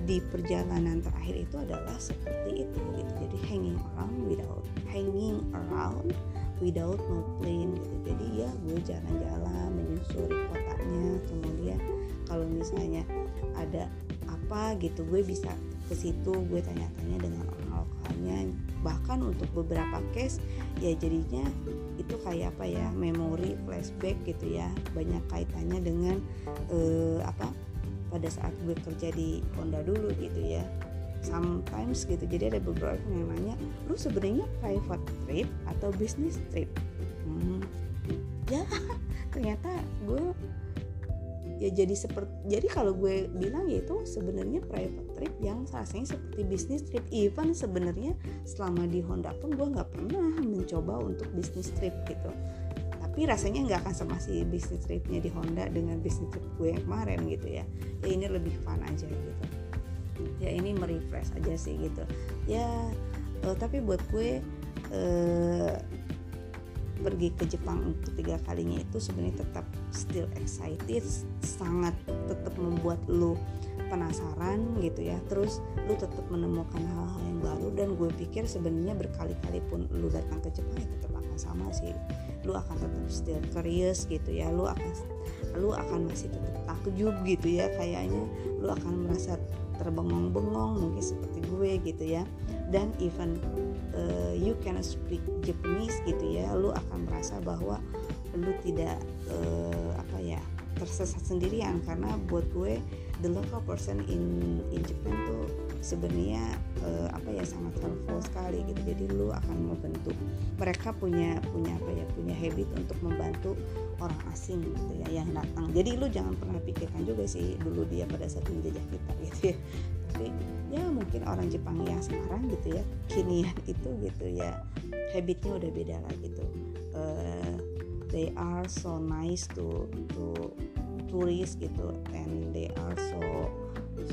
[0.06, 3.12] di perjalanan terakhir itu adalah seperti itu gitu.
[3.22, 6.10] Jadi hanging around without hanging around
[6.62, 7.96] without no plane gitu.
[8.08, 11.80] Jadi ya gue jalan-jalan menyusuri kotanya kemudian
[12.30, 13.04] kalau misalnya
[13.58, 13.90] ada
[14.30, 15.52] apa gitu gue bisa
[15.90, 18.38] ke situ gue tanya-tanya dengan orang lokalnya.
[18.82, 20.40] Bahkan untuk beberapa case
[20.80, 21.44] ya jadinya
[22.00, 24.70] itu kayak apa ya memori flashback gitu ya.
[24.96, 26.18] Banyak kaitannya dengan
[26.72, 27.52] uh, apa
[28.12, 30.68] pada saat gue kerja di Honda dulu gitu ya
[31.22, 32.26] sometimes gitu.
[32.26, 33.56] Jadi ada beberapa yang nanya
[33.88, 36.68] lu sebenarnya private trip atau business trip?
[37.26, 37.62] Hmm,
[38.50, 38.66] ya
[39.34, 39.70] ternyata
[40.04, 40.34] gue
[41.62, 46.42] ya jadi seperti jadi kalau gue bilang ya itu sebenarnya private trip yang rasanya seperti
[46.50, 47.06] business trip.
[47.14, 48.18] Even sebenarnya
[48.50, 52.34] selama di Honda pun gue nggak pernah mencoba untuk business trip gitu.
[52.98, 56.82] Tapi rasanya nggak akan sama si business tripnya di Honda dengan business trip gue yang
[56.82, 57.66] kemarin gitu ya.
[58.02, 59.61] Ya ini lebih fun aja gitu
[60.38, 62.04] ya ini merefresh aja sih gitu.
[62.50, 62.68] Ya
[63.46, 64.42] uh, tapi buat gue
[64.94, 65.76] uh,
[67.02, 71.02] pergi ke Jepang untuk tiga kalinya itu sebenarnya tetap still excited
[71.42, 71.98] sangat
[72.30, 73.34] tetap membuat lu
[73.90, 75.18] penasaran gitu ya.
[75.28, 75.60] Terus
[75.90, 80.54] lu tetap menemukan hal-hal yang baru dan gue pikir sebenarnya berkali-kali pun lu datang ke
[80.54, 81.92] Jepang ya tetap akan sama sih.
[82.46, 84.54] Lu akan tetap still curious gitu ya.
[84.54, 84.92] Lu akan
[85.58, 88.24] lu akan masih tetap takjub gitu ya kayaknya.
[88.62, 89.36] Lu akan merasa
[89.82, 92.24] terbengong-bengong mungkin seperti gue gitu ya.
[92.70, 93.42] Dan even
[93.98, 97.82] uh, you can speak Japanese gitu ya lu akan merasa bahwa
[98.38, 100.42] lu tidak uh, apa ya
[100.78, 101.82] tersesat sendirian.
[101.84, 102.78] Karena buat gue
[103.26, 105.46] the local person in in Japan tuh
[105.82, 106.46] sebenarnya
[106.86, 108.82] uh, apa ya sangat helpful sekali gitu.
[108.94, 110.16] Jadi lu akan membentuk
[110.62, 113.52] mereka punya punya apa ya punya habit untuk membantu
[113.98, 115.74] orang asing gitu ya yang datang.
[115.74, 119.56] Jadi lu jangan pernah pikirkan juga sih dulu dia pada saat menjajah kita gitu ya.
[120.12, 120.28] Tapi
[120.72, 124.62] ya mungkin orang Jepang yang sekarang gitu ya kinian itu gitu ya
[125.12, 126.46] habitnya udah beda lah gitu.
[126.92, 127.56] Uh,
[128.12, 130.52] they are so nice to to
[131.08, 133.20] tourist gitu and they are so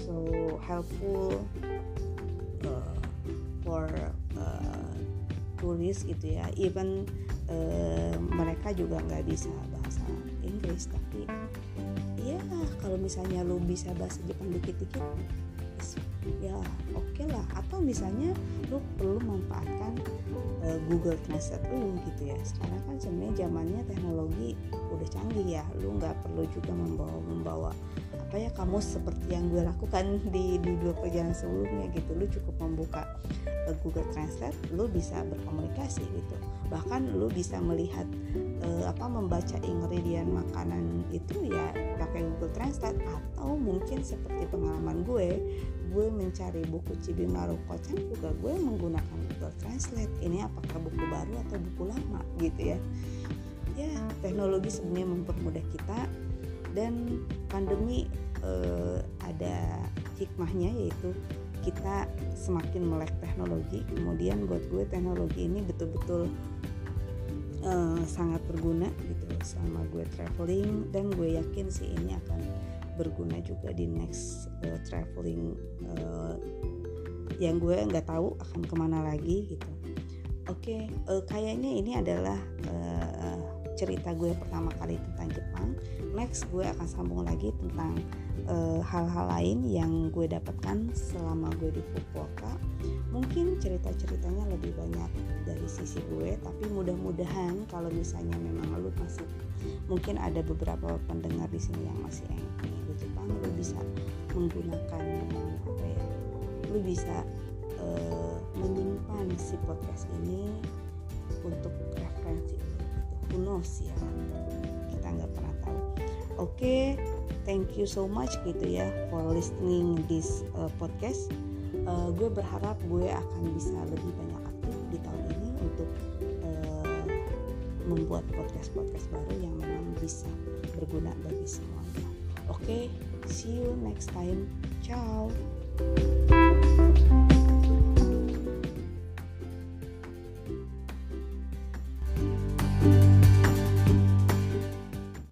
[0.04, 0.16] so
[0.64, 1.44] helpful
[2.64, 2.98] uh,
[3.64, 3.88] for
[4.38, 4.94] uh,
[5.84, 6.46] gitu ya.
[6.54, 7.04] Even
[7.50, 10.04] uh, mereka juga nggak bisa bahasa
[10.40, 11.26] Inggris tapi
[12.22, 12.38] ya
[12.80, 15.02] kalau misalnya lu bisa bahasa Jepang dikit-dikit
[16.44, 16.54] ya
[16.92, 17.44] oke okay lah.
[17.56, 18.34] Atau misalnya
[18.68, 19.96] lu perlu manfaatkan
[20.64, 22.38] uh, Google Translate lu gitu ya.
[22.44, 24.54] Sekarang kan sebenarnya zamannya teknologi
[24.92, 25.64] udah canggih ya.
[25.80, 27.70] Lu nggak perlu juga membawa membawa
[28.28, 32.12] apa ya kamu seperti yang gue lakukan di di dua perjalanan sebelumnya gitu.
[32.12, 33.08] Lu cukup membuka
[33.64, 36.36] uh, Google Translate lu bisa berkomunikasi gitu.
[36.68, 38.04] Bahkan lu bisa melihat
[38.60, 45.40] uh, apa membaca ingredient makanan itu ya pakai Google Translate atau mungkin seperti pengalaman gue
[45.88, 50.12] gue mencari buku Cibimaru Kocang juga gue menggunakan Google Translate.
[50.20, 52.78] Ini apakah buku baru atau buku lama gitu ya.
[53.72, 53.88] Ya
[54.20, 56.00] teknologi sebenarnya mempermudah kita
[56.76, 58.06] dan pandemi
[58.44, 59.84] eh, ada
[60.16, 61.12] hikmahnya yaitu
[61.64, 63.82] kita semakin melek teknologi.
[63.92, 66.30] Kemudian buat gue teknologi ini betul-betul
[67.66, 70.88] eh, sangat berguna gitu selama gue traveling.
[70.94, 72.40] Dan gue yakin sih ini akan
[72.98, 75.54] berguna juga di next uh, traveling
[75.94, 76.34] uh,
[77.38, 79.70] yang gue nggak tahu akan ke mana lagi gitu.
[80.50, 82.36] Oke okay, uh, kayaknya ini adalah
[82.66, 83.38] uh,
[83.78, 84.98] cerita gue pertama kali
[86.18, 87.94] next gue akan sambung lagi tentang
[88.82, 92.58] hal-hal uh, lain yang gue dapatkan selama gue di Fukuoka.
[93.14, 95.10] Mungkin cerita-ceritanya lebih banyak
[95.46, 99.24] dari sisi gue tapi mudah-mudahan kalau misalnya memang lu masih
[99.88, 103.78] mungkin ada beberapa pendengar di sini yang masih ingin ke Jepang lu bisa
[104.36, 105.02] menggunakan
[105.64, 106.04] apa ya
[106.68, 107.24] lu bisa
[107.80, 110.52] uh, menyimpan si podcast ini
[111.42, 112.60] untuk referensi
[113.32, 113.96] who knows ya
[116.38, 116.96] oke okay,
[117.42, 121.28] thank you so much gitu ya for listening this uh, podcast.
[121.84, 125.88] Uh, gue berharap gue akan bisa lebih banyak aktif di tahun ini untuk
[126.46, 127.04] uh,
[127.84, 130.30] membuat podcast podcast baru yang memang bisa
[130.78, 132.08] berguna bagi semuanya.
[132.48, 132.82] Oke okay,
[133.28, 134.48] see you next time.
[134.80, 135.28] Ciao